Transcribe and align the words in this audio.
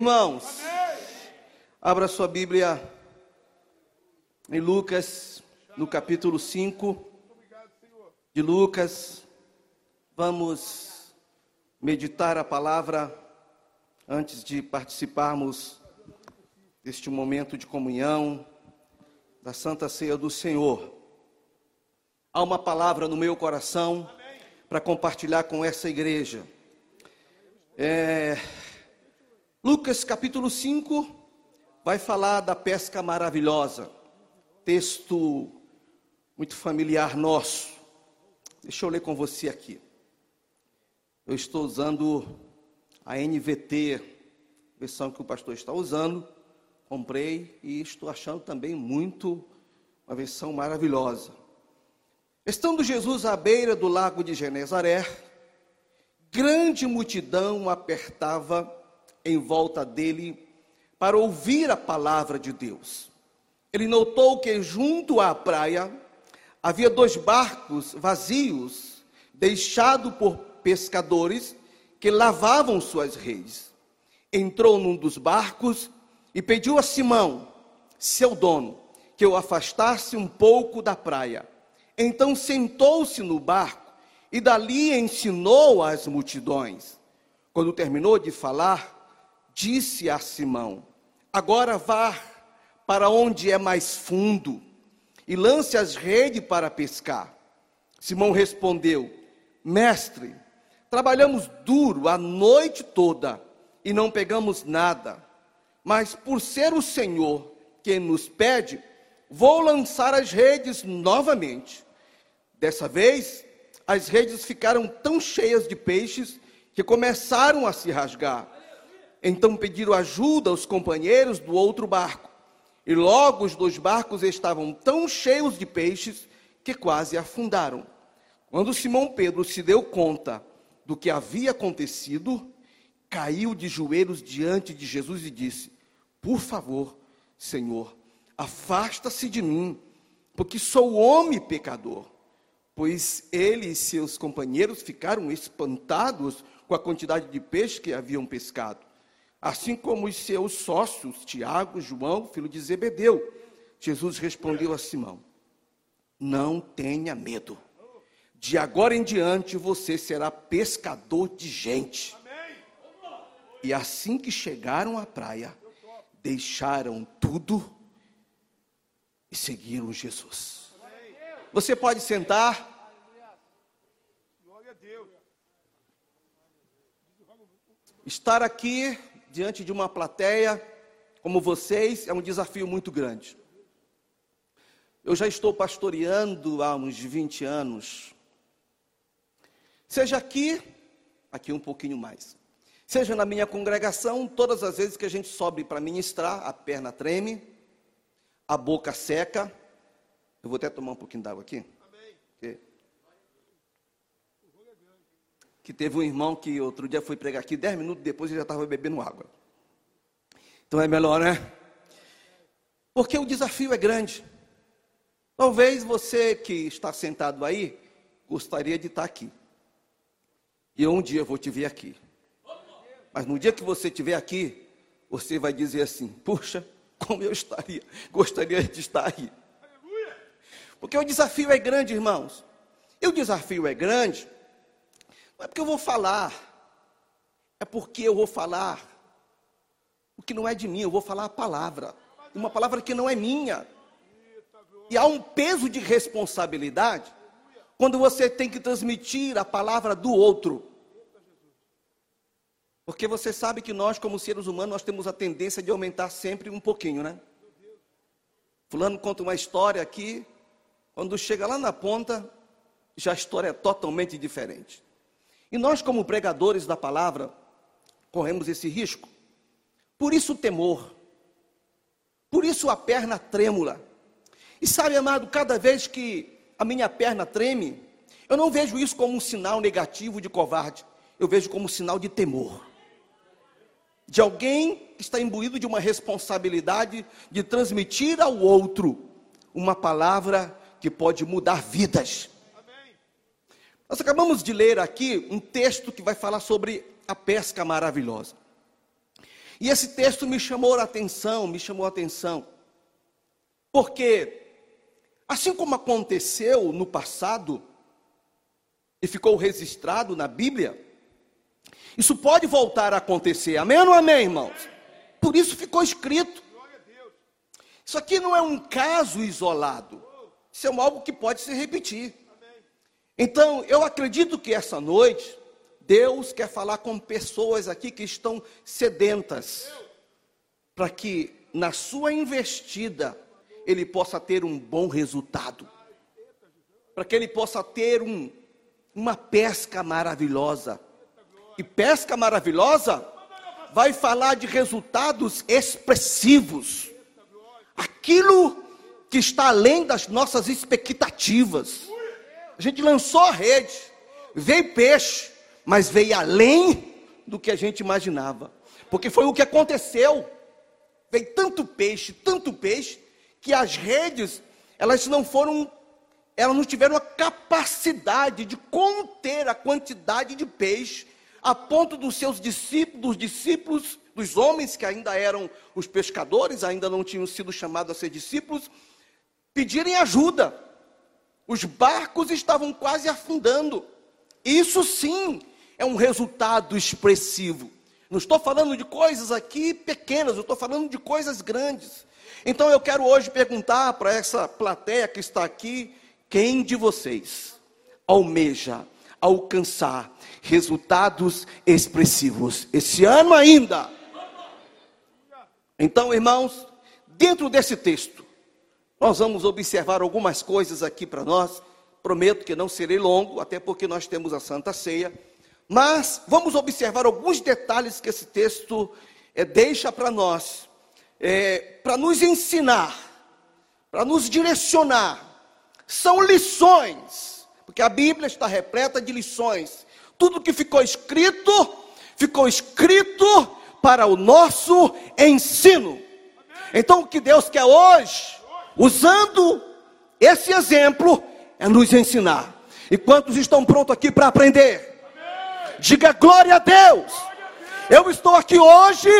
Irmãos, 0.00 0.62
abra 1.78 2.08
sua 2.08 2.26
Bíblia 2.26 2.82
em 4.50 4.58
Lucas, 4.58 5.42
no 5.76 5.86
capítulo 5.86 6.38
5 6.38 7.06
de 8.32 8.40
Lucas. 8.40 9.24
Vamos 10.16 11.14
meditar 11.82 12.38
a 12.38 12.44
palavra 12.44 13.14
antes 14.08 14.42
de 14.42 14.62
participarmos 14.62 15.82
deste 16.82 17.10
momento 17.10 17.58
de 17.58 17.66
comunhão 17.66 18.46
da 19.42 19.52
Santa 19.52 19.86
Ceia 19.86 20.16
do 20.16 20.30
Senhor. 20.30 20.94
Há 22.32 22.42
uma 22.42 22.58
palavra 22.58 23.06
no 23.06 23.18
meu 23.18 23.36
coração 23.36 24.10
para 24.66 24.80
compartilhar 24.80 25.42
com 25.42 25.62
essa 25.62 25.90
igreja. 25.90 26.42
É, 27.76 28.38
Lucas 29.62 30.04
capítulo 30.04 30.48
5 30.48 31.14
vai 31.84 31.98
falar 31.98 32.40
da 32.40 32.56
pesca 32.56 33.02
maravilhosa. 33.02 33.90
Texto 34.64 35.52
muito 36.34 36.56
familiar 36.56 37.14
nosso. 37.14 37.68
Deixa 38.62 38.86
eu 38.86 38.88
ler 38.88 39.00
com 39.00 39.14
você 39.14 39.50
aqui. 39.50 39.78
Eu 41.26 41.34
estou 41.34 41.62
usando 41.62 42.26
a 43.04 43.18
NVT, 43.18 44.00
versão 44.78 45.10
que 45.10 45.20
o 45.20 45.26
pastor 45.26 45.52
está 45.52 45.74
usando. 45.74 46.26
Comprei 46.88 47.58
e 47.62 47.82
estou 47.82 48.08
achando 48.08 48.40
também 48.40 48.74
muito 48.74 49.44
uma 50.06 50.16
versão 50.16 50.54
maravilhosa. 50.54 51.32
Estando 52.46 52.82
Jesus 52.82 53.26
à 53.26 53.36
beira 53.36 53.76
do 53.76 53.88
lago 53.88 54.24
de 54.24 54.32
Genezaré, 54.32 55.04
grande 56.30 56.86
multidão 56.86 57.68
apertava 57.68 58.79
em 59.24 59.38
volta 59.38 59.84
dele 59.84 60.48
para 60.98 61.16
ouvir 61.16 61.70
a 61.70 61.76
palavra 61.76 62.38
de 62.38 62.52
Deus. 62.52 63.10
Ele 63.72 63.86
notou 63.86 64.38
que 64.38 64.62
junto 64.62 65.20
à 65.20 65.34
praia 65.34 65.90
havia 66.62 66.90
dois 66.90 67.16
barcos 67.16 67.94
vazios, 67.96 69.02
deixados 69.32 70.14
por 70.14 70.36
pescadores 70.62 71.56
que 71.98 72.10
lavavam 72.10 72.80
suas 72.80 73.14
redes. 73.14 73.70
Entrou 74.32 74.78
num 74.78 74.96
dos 74.96 75.16
barcos 75.16 75.90
e 76.34 76.42
pediu 76.42 76.78
a 76.78 76.82
Simão, 76.82 77.48
seu 77.98 78.34
dono, 78.34 78.78
que 79.16 79.26
o 79.26 79.36
afastasse 79.36 80.16
um 80.16 80.26
pouco 80.26 80.82
da 80.82 80.96
praia. 80.96 81.48
Então 81.96 82.34
sentou-se 82.34 83.22
no 83.22 83.38
barco 83.38 83.92
e 84.32 84.40
dali 84.40 84.92
ensinou 84.92 85.82
às 85.82 86.06
multidões. 86.06 86.98
Quando 87.52 87.72
terminou 87.72 88.18
de 88.18 88.30
falar, 88.30 88.99
disse 89.54 90.08
a 90.08 90.18
Simão: 90.18 90.86
Agora 91.32 91.78
vá 91.78 92.18
para 92.86 93.08
onde 93.08 93.50
é 93.50 93.58
mais 93.58 93.96
fundo 93.96 94.60
e 95.26 95.36
lance 95.36 95.76
as 95.76 95.94
redes 95.94 96.42
para 96.42 96.70
pescar. 96.70 97.34
Simão 98.00 98.32
respondeu: 98.32 99.10
Mestre, 99.64 100.34
trabalhamos 100.90 101.48
duro 101.64 102.08
a 102.08 102.18
noite 102.18 102.82
toda 102.82 103.40
e 103.84 103.92
não 103.92 104.10
pegamos 104.10 104.64
nada. 104.64 105.24
Mas 105.84 106.14
por 106.14 106.40
ser 106.40 106.72
o 106.74 106.82
Senhor 106.82 107.50
quem 107.82 107.98
nos 107.98 108.28
pede, 108.28 108.82
vou 109.30 109.60
lançar 109.60 110.12
as 110.14 110.32
redes 110.32 110.82
novamente. 110.82 111.84
Dessa 112.58 112.88
vez, 112.88 113.44
as 113.86 114.08
redes 114.08 114.44
ficaram 114.44 114.86
tão 114.86 115.20
cheias 115.20 115.66
de 115.66 115.74
peixes 115.74 116.38
que 116.74 116.82
começaram 116.82 117.66
a 117.66 117.72
se 117.72 117.90
rasgar. 117.90 118.48
Então 119.22 119.56
pediram 119.56 119.92
ajuda 119.92 120.50
aos 120.50 120.64
companheiros 120.64 121.38
do 121.38 121.52
outro 121.52 121.86
barco. 121.86 122.30
E 122.86 122.94
logo 122.94 123.44
os 123.44 123.54
dois 123.54 123.76
barcos 123.76 124.22
estavam 124.22 124.72
tão 124.72 125.06
cheios 125.06 125.58
de 125.58 125.66
peixes 125.66 126.26
que 126.64 126.74
quase 126.74 127.18
afundaram. 127.18 127.86
Quando 128.50 128.74
Simão 128.74 129.08
Pedro 129.08 129.44
se 129.44 129.62
deu 129.62 129.82
conta 129.82 130.42
do 130.86 130.96
que 130.96 131.10
havia 131.10 131.50
acontecido, 131.50 132.50
caiu 133.08 133.54
de 133.54 133.68
joelhos 133.68 134.22
diante 134.22 134.72
de 134.72 134.86
Jesus 134.86 135.24
e 135.24 135.30
disse: 135.30 135.70
Por 136.20 136.40
favor, 136.40 136.96
Senhor, 137.36 137.94
afasta-se 138.36 139.28
de 139.28 139.42
mim, 139.42 139.78
porque 140.34 140.58
sou 140.58 140.94
homem 140.94 141.38
pecador. 141.38 142.10
Pois 142.74 143.28
ele 143.30 143.68
e 143.68 143.76
seus 143.76 144.16
companheiros 144.16 144.80
ficaram 144.80 145.30
espantados 145.30 146.42
com 146.66 146.74
a 146.74 146.78
quantidade 146.78 147.30
de 147.30 147.38
peixe 147.38 147.80
que 147.80 147.92
haviam 147.92 148.24
pescado 148.24 148.89
assim 149.40 149.74
como 149.74 150.06
os 150.06 150.16
seus 150.16 150.52
sócios, 150.52 151.24
Tiago, 151.24 151.80
João, 151.80 152.26
filho 152.26 152.48
de 152.48 152.60
Zebedeu. 152.60 153.34
Jesus 153.78 154.18
respondeu 154.18 154.72
a 154.72 154.78
Simão: 154.78 155.24
Não 156.18 156.60
tenha 156.60 157.14
medo. 157.14 157.58
De 158.34 158.56
agora 158.56 158.94
em 158.94 159.02
diante 159.02 159.56
você 159.56 159.98
será 159.98 160.30
pescador 160.30 161.28
de 161.28 161.48
gente. 161.48 162.16
E 163.62 163.72
assim 163.72 164.16
que 164.16 164.30
chegaram 164.30 164.98
à 164.98 165.04
praia, 165.04 165.56
deixaram 166.22 167.06
tudo 167.20 167.74
e 169.30 169.36
seguiram 169.36 169.92
Jesus. 169.92 170.70
Você 171.52 171.76
pode 171.76 172.00
sentar. 172.00 172.68
Estar 178.06 178.42
aqui 178.42 178.98
diante 179.30 179.64
de 179.64 179.72
uma 179.72 179.88
plateia 179.88 180.62
como 181.22 181.40
vocês 181.40 182.08
é 182.08 182.12
um 182.12 182.22
desafio 182.22 182.66
muito 182.66 182.90
grande. 182.90 183.36
Eu 185.04 185.14
já 185.16 185.26
estou 185.26 185.52
pastoreando 185.52 186.62
há 186.62 186.74
uns 186.76 186.98
20 186.98 187.44
anos. 187.44 188.14
Seja 189.88 190.16
aqui, 190.16 190.62
aqui 191.32 191.52
um 191.52 191.58
pouquinho 191.58 191.96
mais. 191.96 192.36
Seja 192.86 193.14
na 193.14 193.24
minha 193.24 193.46
congregação, 193.46 194.26
todas 194.26 194.62
as 194.62 194.76
vezes 194.78 194.96
que 194.96 195.06
a 195.06 195.10
gente 195.10 195.28
sobe 195.28 195.64
para 195.64 195.80
ministrar, 195.80 196.46
a 196.46 196.52
perna 196.52 196.92
treme, 196.92 197.42
a 198.46 198.56
boca 198.56 198.92
seca. 198.92 199.52
Eu 200.42 200.48
vou 200.48 200.56
até 200.56 200.68
tomar 200.68 200.92
um 200.92 200.96
pouquinho 200.96 201.22
d'água 201.22 201.42
aqui. 201.42 201.64
Amém 201.80 202.69
que 205.70 205.74
teve 205.74 205.96
um 205.96 206.02
irmão 206.02 206.34
que 206.34 206.60
outro 206.60 206.88
dia 206.88 207.00
foi 207.00 207.16
pregar 207.16 207.40
aqui, 207.40 207.56
dez 207.56 207.78
minutos 207.78 208.02
depois 208.02 208.28
ele 208.28 208.38
já 208.38 208.42
estava 208.42 208.66
bebendo 208.66 209.00
água. 209.00 209.24
Então 210.66 210.80
é 210.80 210.88
melhor, 210.88 211.20
né? 211.20 211.52
Porque 212.92 213.16
o 213.16 213.24
desafio 213.24 213.72
é 213.72 213.76
grande. 213.76 214.24
Talvez 215.36 215.84
você 215.84 216.34
que 216.34 216.66
está 216.66 216.92
sentado 216.92 217.44
aí 217.44 217.78
gostaria 218.28 218.76
de 218.76 218.88
estar 218.88 219.04
aqui. 219.04 219.30
E 220.76 220.84
um 220.88 221.00
dia 221.00 221.20
eu 221.20 221.24
vou 221.24 221.38
te 221.38 221.50
ver 221.50 221.66
aqui. 221.66 221.94
Mas 223.12 223.24
no 223.24 223.38
dia 223.38 223.52
que 223.52 223.62
você 223.62 223.86
estiver 223.86 224.14
aqui, 224.14 224.66
você 225.08 225.38
vai 225.38 225.52
dizer 225.52 225.82
assim: 225.82 226.08
Puxa, 226.08 226.66
como 226.98 227.22
eu 227.22 227.30
estaria, 227.30 227.82
gostaria 228.10 228.60
de 228.60 228.80
estar 228.80 229.06
aí. 229.06 229.30
Porque 230.80 230.98
o 230.98 231.04
desafio 231.04 231.52
é 231.52 231.60
grande, 231.60 231.94
irmãos. 231.94 232.44
E 233.00 233.06
o 233.06 233.12
desafio 233.12 233.68
é 233.68 233.72
grande 233.72 234.26
não 235.40 235.46
é 235.46 235.48
porque 235.48 235.60
eu 235.62 235.64
vou 235.64 235.78
falar, 235.78 236.34
é 237.58 237.64
porque 237.64 238.02
eu 238.02 238.14
vou 238.14 238.26
falar 238.26 238.86
o 240.14 240.22
que 240.22 240.34
não 240.34 240.46
é 240.46 240.54
de 240.54 240.68
mim, 240.68 240.82
eu 240.82 240.90
vou 240.90 241.00
falar 241.00 241.24
a 241.24 241.28
palavra, 241.30 241.94
uma 242.34 242.50
palavra 242.50 242.82
que 242.82 242.92
não 242.92 243.08
é 243.08 243.16
minha. 243.16 243.66
E 244.90 244.98
há 244.98 245.06
um 245.06 245.18
peso 245.18 245.66
de 245.70 245.78
responsabilidade 245.78 247.10
quando 247.78 247.98
você 247.98 248.28
tem 248.28 248.50
que 248.50 248.60
transmitir 248.60 249.38
a 249.38 249.44
palavra 249.44 249.96
do 249.96 250.12
outro. 250.12 250.62
Porque 252.84 253.08
você 253.08 253.32
sabe 253.32 253.62
que 253.62 253.72
nós, 253.72 253.98
como 253.98 254.18
seres 254.18 254.46
humanos, 254.46 254.72
nós 254.72 254.82
temos 254.82 255.06
a 255.06 255.12
tendência 255.12 255.62
de 255.62 255.70
aumentar 255.70 256.10
sempre 256.10 256.50
um 256.50 256.60
pouquinho, 256.60 257.02
né? 257.02 257.18
Fulano 258.68 258.98
conta 258.98 259.22
uma 259.22 259.34
história 259.34 259.80
aqui, 259.80 260.26
quando 260.94 261.16
chega 261.16 261.46
lá 261.46 261.56
na 261.56 261.72
ponta, 261.72 262.30
já 262.94 263.12
a 263.12 263.14
história 263.14 263.48
é 263.48 263.52
totalmente 263.54 264.18
diferente. 264.18 264.89
E 265.50 265.58
nós, 265.58 265.82
como 265.82 266.04
pregadores 266.04 266.66
da 266.66 266.76
palavra, 266.76 267.32
corremos 268.10 268.48
esse 268.48 268.68
risco. 268.68 269.08
Por 269.98 270.14
isso 270.14 270.32
o 270.32 270.36
temor. 270.36 270.94
Por 272.30 272.44
isso 272.44 272.70
a 272.70 272.76
perna 272.76 273.18
trêmula. 273.18 273.80
E 274.62 274.66
sabe, 274.66 274.96
amado, 274.96 275.26
cada 275.26 275.58
vez 275.58 275.86
que 275.86 276.38
a 276.58 276.64
minha 276.64 276.88
perna 276.88 277.26
treme, 277.26 277.82
eu 278.28 278.36
não 278.36 278.50
vejo 278.50 278.78
isso 278.78 278.94
como 278.94 279.14
um 279.14 279.20
sinal 279.20 279.60
negativo 279.60 280.20
de 280.20 280.28
covarde. 280.28 280.84
Eu 281.18 281.26
vejo 281.26 281.50
como 281.50 281.64
um 281.64 281.68
sinal 281.68 281.98
de 281.98 282.08
temor. 282.08 282.64
De 284.06 284.20
alguém 284.20 284.76
que 284.96 285.02
está 285.02 285.20
imbuído 285.20 285.58
de 285.58 285.66
uma 285.66 285.80
responsabilidade 285.80 287.04
de 287.30 287.42
transmitir 287.42 288.20
ao 288.20 288.36
outro 288.36 289.08
uma 289.54 289.74
palavra 289.74 290.56
que 290.80 290.90
pode 290.90 291.24
mudar 291.24 291.62
vidas. 291.62 292.30
Nós 293.90 294.00
acabamos 294.00 294.40
de 294.40 294.52
ler 294.52 294.78
aqui 294.78 295.26
um 295.28 295.40
texto 295.40 295.90
que 295.90 296.00
vai 296.00 296.14
falar 296.14 296.38
sobre 296.38 296.86
a 297.08 297.14
pesca 297.16 297.64
maravilhosa. 297.64 298.36
E 299.60 299.68
esse 299.68 299.88
texto 299.96 300.28
me 300.28 300.38
chamou 300.38 300.78
a 300.78 300.84
atenção, 300.84 301.48
me 301.48 301.58
chamou 301.58 301.84
a 301.84 301.88
atenção. 301.88 302.46
Porque, 303.72 304.46
assim 305.26 305.52
como 305.52 305.74
aconteceu 305.74 306.72
no 306.72 306.86
passado, 306.86 307.60
e 309.02 309.08
ficou 309.08 309.34
registrado 309.34 310.14
na 310.14 310.28
Bíblia, 310.28 310.80
isso 311.98 312.14
pode 312.14 312.46
voltar 312.46 312.94
a 312.94 312.98
acontecer. 312.98 313.56
Amém 313.56 313.78
ou 313.78 313.86
não 313.86 313.92
amém, 313.92 314.22
irmãos? 314.22 314.68
Por 315.20 315.34
isso 315.34 315.56
ficou 315.56 315.82
escrito. 315.82 316.44
Isso 317.84 317.98
aqui 317.98 318.20
não 318.20 318.36
é 318.36 318.40
um 318.40 318.56
caso 318.56 319.20
isolado. 319.24 320.00
Isso 320.52 320.68
é 320.68 320.80
algo 320.80 321.00
que 321.00 321.12
pode 321.12 321.40
se 321.40 321.52
repetir. 321.52 322.19
Então, 323.22 323.62
eu 323.68 323.84
acredito 323.84 324.38
que 324.38 324.54
essa 324.54 324.80
noite, 324.80 325.38
Deus 325.82 326.32
quer 326.32 326.48
falar 326.48 326.78
com 326.78 326.98
pessoas 326.98 327.68
aqui 327.68 327.90
que 327.90 328.02
estão 328.02 328.42
sedentas, 328.64 329.70
para 330.74 330.88
que 330.88 331.30
na 331.52 331.70
sua 331.70 332.14
investida 332.14 333.14
ele 333.66 333.84
possa 333.84 334.18
ter 334.18 334.42
um 334.42 334.58
bom 334.58 334.88
resultado, 334.88 335.68
para 336.94 337.04
que 337.04 337.14
ele 337.14 337.28
possa 337.28 337.62
ter 337.62 338.00
um, 338.00 338.32
uma 338.94 339.14
pesca 339.14 339.82
maravilhosa. 339.82 340.80
E 341.58 341.62
pesca 341.62 342.16
maravilhosa 342.16 343.06
vai 343.74 343.92
falar 343.92 344.34
de 344.34 344.46
resultados 344.46 345.44
expressivos, 345.46 346.90
aquilo 347.76 348.64
que 349.10 349.18
está 349.18 349.48
além 349.48 349.84
das 349.84 350.08
nossas 350.08 350.48
expectativas. 350.48 351.89
A 352.60 352.62
gente 352.62 352.82
lançou 352.82 353.22
a 353.22 353.30
rede, 353.30 353.72
veio 354.34 354.74
peixe, 354.74 355.30
mas 355.64 355.88
veio 355.88 356.14
além 356.14 356.92
do 357.26 357.38
que 357.38 357.50
a 357.50 357.56
gente 357.56 357.80
imaginava, 357.80 358.52
porque 358.90 359.08
foi 359.08 359.24
o 359.24 359.32
que 359.32 359.40
aconteceu. 359.40 360.28
Veio 361.10 361.32
tanto 361.34 361.64
peixe, 361.64 362.12
tanto 362.12 362.52
peixe, 362.52 362.98
que 363.40 363.54
as 363.54 363.76
redes, 363.76 364.42
elas 364.78 365.06
não 365.06 365.24
foram, 365.24 365.72
elas 366.36 366.54
não 366.54 366.62
tiveram 366.62 366.94
a 366.96 367.00
capacidade 367.00 368.44
de 368.44 368.58
conter 368.58 369.48
a 369.48 369.54
quantidade 369.54 370.34
de 370.34 370.44
peixe, 370.44 371.06
a 371.40 371.54
ponto 371.54 371.96
dos 371.96 372.14
seus 372.14 372.38
discípulos, 372.38 373.00
dos 373.00 373.16
discípulos, 373.16 373.98
dos 374.14 374.36
homens 374.36 374.76
que 374.76 374.84
ainda 374.84 375.18
eram 375.18 375.48
os 375.74 375.86
pescadores, 375.86 376.62
ainda 376.62 376.90
não 376.90 377.02
tinham 377.02 377.26
sido 377.26 377.50
chamados 377.50 377.96
a 377.96 377.98
ser 377.98 378.10
discípulos, 378.10 378.70
pedirem 379.54 379.96
ajuda. 379.96 380.68
Os 381.50 381.64
barcos 381.64 382.30
estavam 382.30 382.72
quase 382.72 383.08
afundando. 383.08 383.84
Isso 384.44 384.84
sim 384.84 385.42
é 385.76 385.84
um 385.84 385.96
resultado 385.96 386.76
expressivo. 386.76 387.68
Não 388.08 388.18
estou 388.18 388.38
falando 388.38 388.76
de 388.76 388.84
coisas 388.84 389.32
aqui 389.32 389.74
pequenas, 389.74 390.36
eu 390.36 390.42
estou 390.42 390.54
falando 390.54 390.88
de 390.88 390.96
coisas 390.96 391.40
grandes. 391.40 392.06
Então 392.46 392.70
eu 392.70 392.78
quero 392.78 393.04
hoje 393.04 393.32
perguntar 393.32 393.94
para 393.94 394.14
essa 394.14 394.46
plateia 394.46 395.08
que 395.08 395.18
está 395.18 395.42
aqui: 395.42 395.92
quem 396.28 396.62
de 396.62 396.76
vocês 396.76 397.56
almeja 398.06 398.86
alcançar 399.20 400.08
resultados 400.42 401.48
expressivos 401.66 402.68
esse 402.72 403.04
ano 403.04 403.34
ainda? 403.34 403.90
Então, 405.76 406.14
irmãos, 406.14 406.64
dentro 407.08 407.50
desse 407.50 407.76
texto, 407.76 408.24
nós 409.00 409.18
vamos 409.18 409.46
observar 409.46 410.02
algumas 410.02 410.42
coisas 410.42 410.82
aqui 410.82 411.06
para 411.06 411.24
nós. 411.24 411.62
Prometo 412.02 412.44
que 412.44 412.54
não 412.54 412.68
serei 412.68 412.98
longo, 412.98 413.40
até 413.40 413.58
porque 413.58 413.88
nós 413.88 414.06
temos 414.06 414.34
a 414.34 414.38
Santa 414.38 414.74
Ceia. 414.74 415.10
Mas 415.66 416.20
vamos 416.28 416.54
observar 416.54 417.06
alguns 417.06 417.40
detalhes 417.40 417.98
que 417.98 418.10
esse 418.10 418.26
texto 418.26 418.90
é, 419.34 419.42
deixa 419.42 419.90
para 419.90 420.10
nós, 420.10 420.68
é, 421.18 421.78
para 421.82 421.96
nos 421.96 422.20
ensinar, 422.20 422.94
para 423.90 424.04
nos 424.04 424.28
direcionar. 424.28 425.26
São 425.86 426.20
lições, 426.20 427.48
porque 427.64 427.80
a 427.80 427.88
Bíblia 427.88 428.26
está 428.26 428.46
repleta 428.46 429.00
de 429.00 429.12
lições. 429.12 429.86
Tudo 430.18 430.42
que 430.42 430.52
ficou 430.52 430.82
escrito, 430.82 431.74
ficou 432.16 432.46
escrito 432.46 433.56
para 433.80 434.04
o 434.04 434.14
nosso 434.14 434.94
ensino. 435.16 435.98
Então, 436.74 437.00
o 437.00 437.06
que 437.06 437.18
Deus 437.18 437.48
quer 437.48 437.64
hoje 437.64 438.39
usando 438.80 439.62
esse 440.18 440.50
exemplo, 440.54 441.22
é 441.58 441.68
nos 441.68 441.92
ensinar. 441.92 442.54
E 442.90 442.96
quantos 442.96 443.36
estão 443.36 443.62
prontos 443.62 443.92
aqui 443.92 444.10
para 444.10 444.26
aprender? 444.26 445.04
Diga 445.78 446.12
glória 446.12 446.56
a 446.56 446.58
Deus. 446.58 447.12
Eu 447.90 448.10
estou 448.10 448.34
aqui 448.34 448.58
hoje 448.58 449.10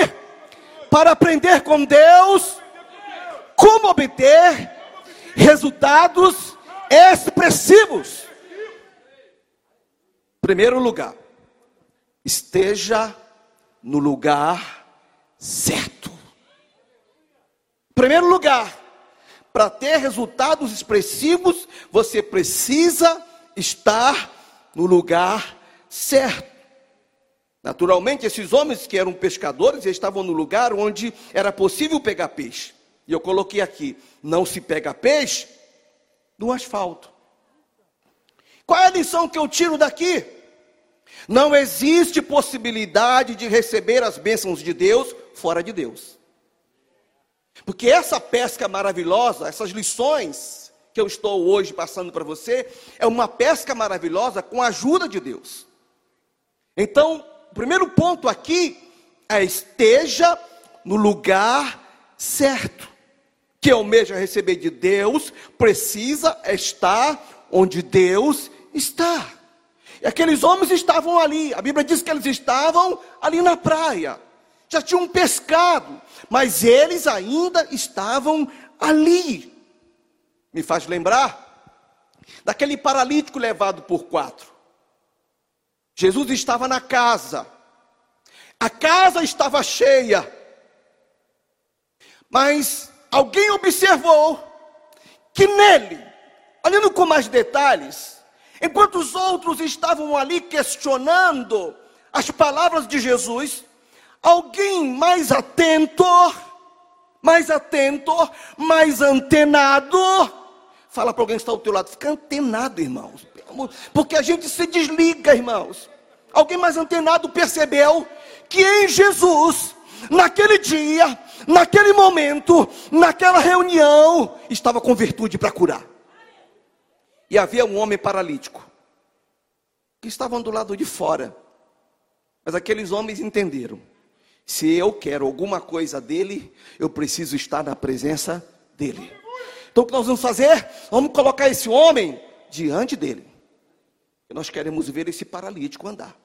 para 0.90 1.10
aprender 1.10 1.60
com 1.60 1.84
Deus 1.84 2.56
como 3.54 3.90
obter 3.90 4.70
resultados 5.36 6.56
expressivos. 6.90 8.24
Primeiro 10.40 10.78
lugar, 10.78 11.14
esteja 12.24 13.14
no 13.82 13.98
lugar 13.98 14.86
certo. 15.38 16.10
Primeiro 17.94 18.26
lugar, 18.26 18.79
para 19.52 19.68
ter 19.68 19.96
resultados 19.96 20.72
expressivos, 20.72 21.68
você 21.90 22.22
precisa 22.22 23.24
estar 23.56 24.30
no 24.74 24.86
lugar 24.86 25.56
certo. 25.88 26.50
Naturalmente, 27.62 28.24
esses 28.24 28.52
homens 28.52 28.86
que 28.86 28.98
eram 28.98 29.12
pescadores 29.12 29.84
estavam 29.84 30.22
no 30.22 30.32
lugar 30.32 30.72
onde 30.72 31.12
era 31.34 31.52
possível 31.52 32.00
pegar 32.00 32.28
peixe. 32.28 32.72
E 33.06 33.12
eu 33.12 33.20
coloquei 33.20 33.60
aqui: 33.60 33.96
não 34.22 34.46
se 34.46 34.60
pega 34.60 34.94
peixe 34.94 35.46
no 36.38 36.52
asfalto. 36.52 37.10
Qual 38.64 38.80
é 38.80 38.86
a 38.86 38.90
lição 38.90 39.28
que 39.28 39.38
eu 39.38 39.48
tiro 39.48 39.76
daqui? 39.76 40.24
Não 41.28 41.54
existe 41.54 42.22
possibilidade 42.22 43.34
de 43.34 43.48
receber 43.48 44.02
as 44.02 44.16
bênçãos 44.16 44.62
de 44.62 44.72
Deus 44.72 45.14
fora 45.34 45.62
de 45.62 45.72
Deus. 45.72 46.19
Porque 47.64 47.88
essa 47.88 48.20
pesca 48.20 48.68
maravilhosa, 48.68 49.48
essas 49.48 49.70
lições 49.70 50.72
que 50.92 51.00
eu 51.00 51.06
estou 51.06 51.46
hoje 51.46 51.72
passando 51.72 52.12
para 52.12 52.24
você, 52.24 52.68
é 52.98 53.06
uma 53.06 53.28
pesca 53.28 53.74
maravilhosa 53.74 54.42
com 54.42 54.60
a 54.60 54.68
ajuda 54.68 55.08
de 55.08 55.20
Deus. 55.20 55.66
Então, 56.76 57.24
o 57.50 57.54
primeiro 57.54 57.88
ponto 57.90 58.28
aqui 58.28 58.76
é 59.28 59.42
esteja 59.44 60.38
no 60.84 60.96
lugar 60.96 62.12
certo. 62.16 62.88
Que 63.60 63.70
almeja 63.70 64.16
receber 64.16 64.56
de 64.56 64.70
Deus, 64.70 65.32
precisa 65.58 66.36
estar 66.46 67.46
onde 67.50 67.82
Deus 67.82 68.50
está. 68.72 69.28
E 70.02 70.06
aqueles 70.06 70.42
homens 70.42 70.70
estavam 70.70 71.18
ali, 71.18 71.52
a 71.52 71.60
Bíblia 71.60 71.84
diz 71.84 72.00
que 72.00 72.10
eles 72.10 72.24
estavam 72.24 72.98
ali 73.20 73.42
na 73.42 73.56
praia 73.56 74.18
já 74.70 74.80
tinham 74.80 75.06
pescado, 75.08 76.00
mas 76.30 76.62
eles 76.62 77.08
ainda 77.08 77.66
estavam 77.74 78.50
ali. 78.78 79.52
Me 80.52 80.62
faz 80.62 80.86
lembrar 80.86 81.48
daquele 82.44 82.76
paralítico 82.76 83.38
levado 83.38 83.82
por 83.82 84.04
quatro. 84.04 84.48
Jesus 85.96 86.30
estava 86.30 86.68
na 86.68 86.80
casa, 86.80 87.46
a 88.58 88.70
casa 88.70 89.22
estava 89.24 89.62
cheia, 89.62 90.30
mas 92.30 92.92
alguém 93.10 93.50
observou 93.50 94.42
que 95.34 95.46
nele, 95.48 96.02
olhando 96.64 96.92
com 96.92 97.04
mais 97.04 97.26
detalhes, 97.26 98.18
enquanto 98.62 99.00
os 99.00 99.16
outros 99.16 99.60
estavam 99.60 100.16
ali 100.16 100.40
questionando 100.40 101.76
as 102.12 102.30
palavras 102.30 102.86
de 102.86 103.00
Jesus, 103.00 103.64
Alguém 104.22 104.86
mais 104.94 105.32
atento, 105.32 106.04
mais 107.22 107.50
atento, 107.50 108.12
mais 108.56 109.00
antenado. 109.00 109.98
Fala 110.90 111.14
para 111.14 111.22
alguém 111.22 111.36
que 111.36 111.42
está 111.42 111.52
ao 111.52 111.58
teu 111.58 111.72
lado, 111.72 111.88
fica 111.88 112.10
antenado, 112.10 112.80
irmãos. 112.80 113.26
Porque 113.94 114.16
a 114.16 114.22
gente 114.22 114.48
se 114.48 114.66
desliga, 114.66 115.34
irmãos. 115.34 115.88
Alguém 116.32 116.58
mais 116.58 116.76
antenado 116.76 117.30
percebeu 117.30 118.06
que 118.48 118.62
em 118.62 118.88
Jesus, 118.88 119.74
naquele 120.10 120.58
dia, 120.58 121.18
naquele 121.46 121.92
momento, 121.92 122.68
naquela 122.90 123.38
reunião, 123.38 124.36
estava 124.50 124.80
com 124.80 124.94
virtude 124.94 125.38
para 125.38 125.50
curar. 125.50 125.84
E 127.30 127.38
havia 127.38 127.64
um 127.64 127.78
homem 127.78 127.96
paralítico 127.96 128.64
que 130.00 130.08
estavam 130.08 130.42
do 130.42 130.50
lado 130.50 130.76
de 130.76 130.84
fora. 130.84 131.34
Mas 132.44 132.54
aqueles 132.54 132.90
homens 132.90 133.20
entenderam 133.20 133.80
se 134.44 134.72
eu 134.72 134.92
quero 134.92 135.26
alguma 135.26 135.60
coisa 135.60 136.00
dele, 136.00 136.52
eu 136.78 136.90
preciso 136.90 137.36
estar 137.36 137.62
na 137.62 137.76
presença 137.76 138.44
dele. 138.76 139.12
Então 139.70 139.84
o 139.84 139.86
que 139.86 139.92
nós 139.92 140.06
vamos 140.06 140.20
fazer? 140.20 140.68
Vamos 140.90 141.12
colocar 141.12 141.48
esse 141.48 141.68
homem 141.68 142.20
diante 142.50 142.96
dele. 142.96 143.24
E 144.28 144.34
nós 144.34 144.50
queremos 144.50 144.88
ver 144.88 145.08
esse 145.08 145.24
paralítico 145.24 145.86
andar. 145.86 146.16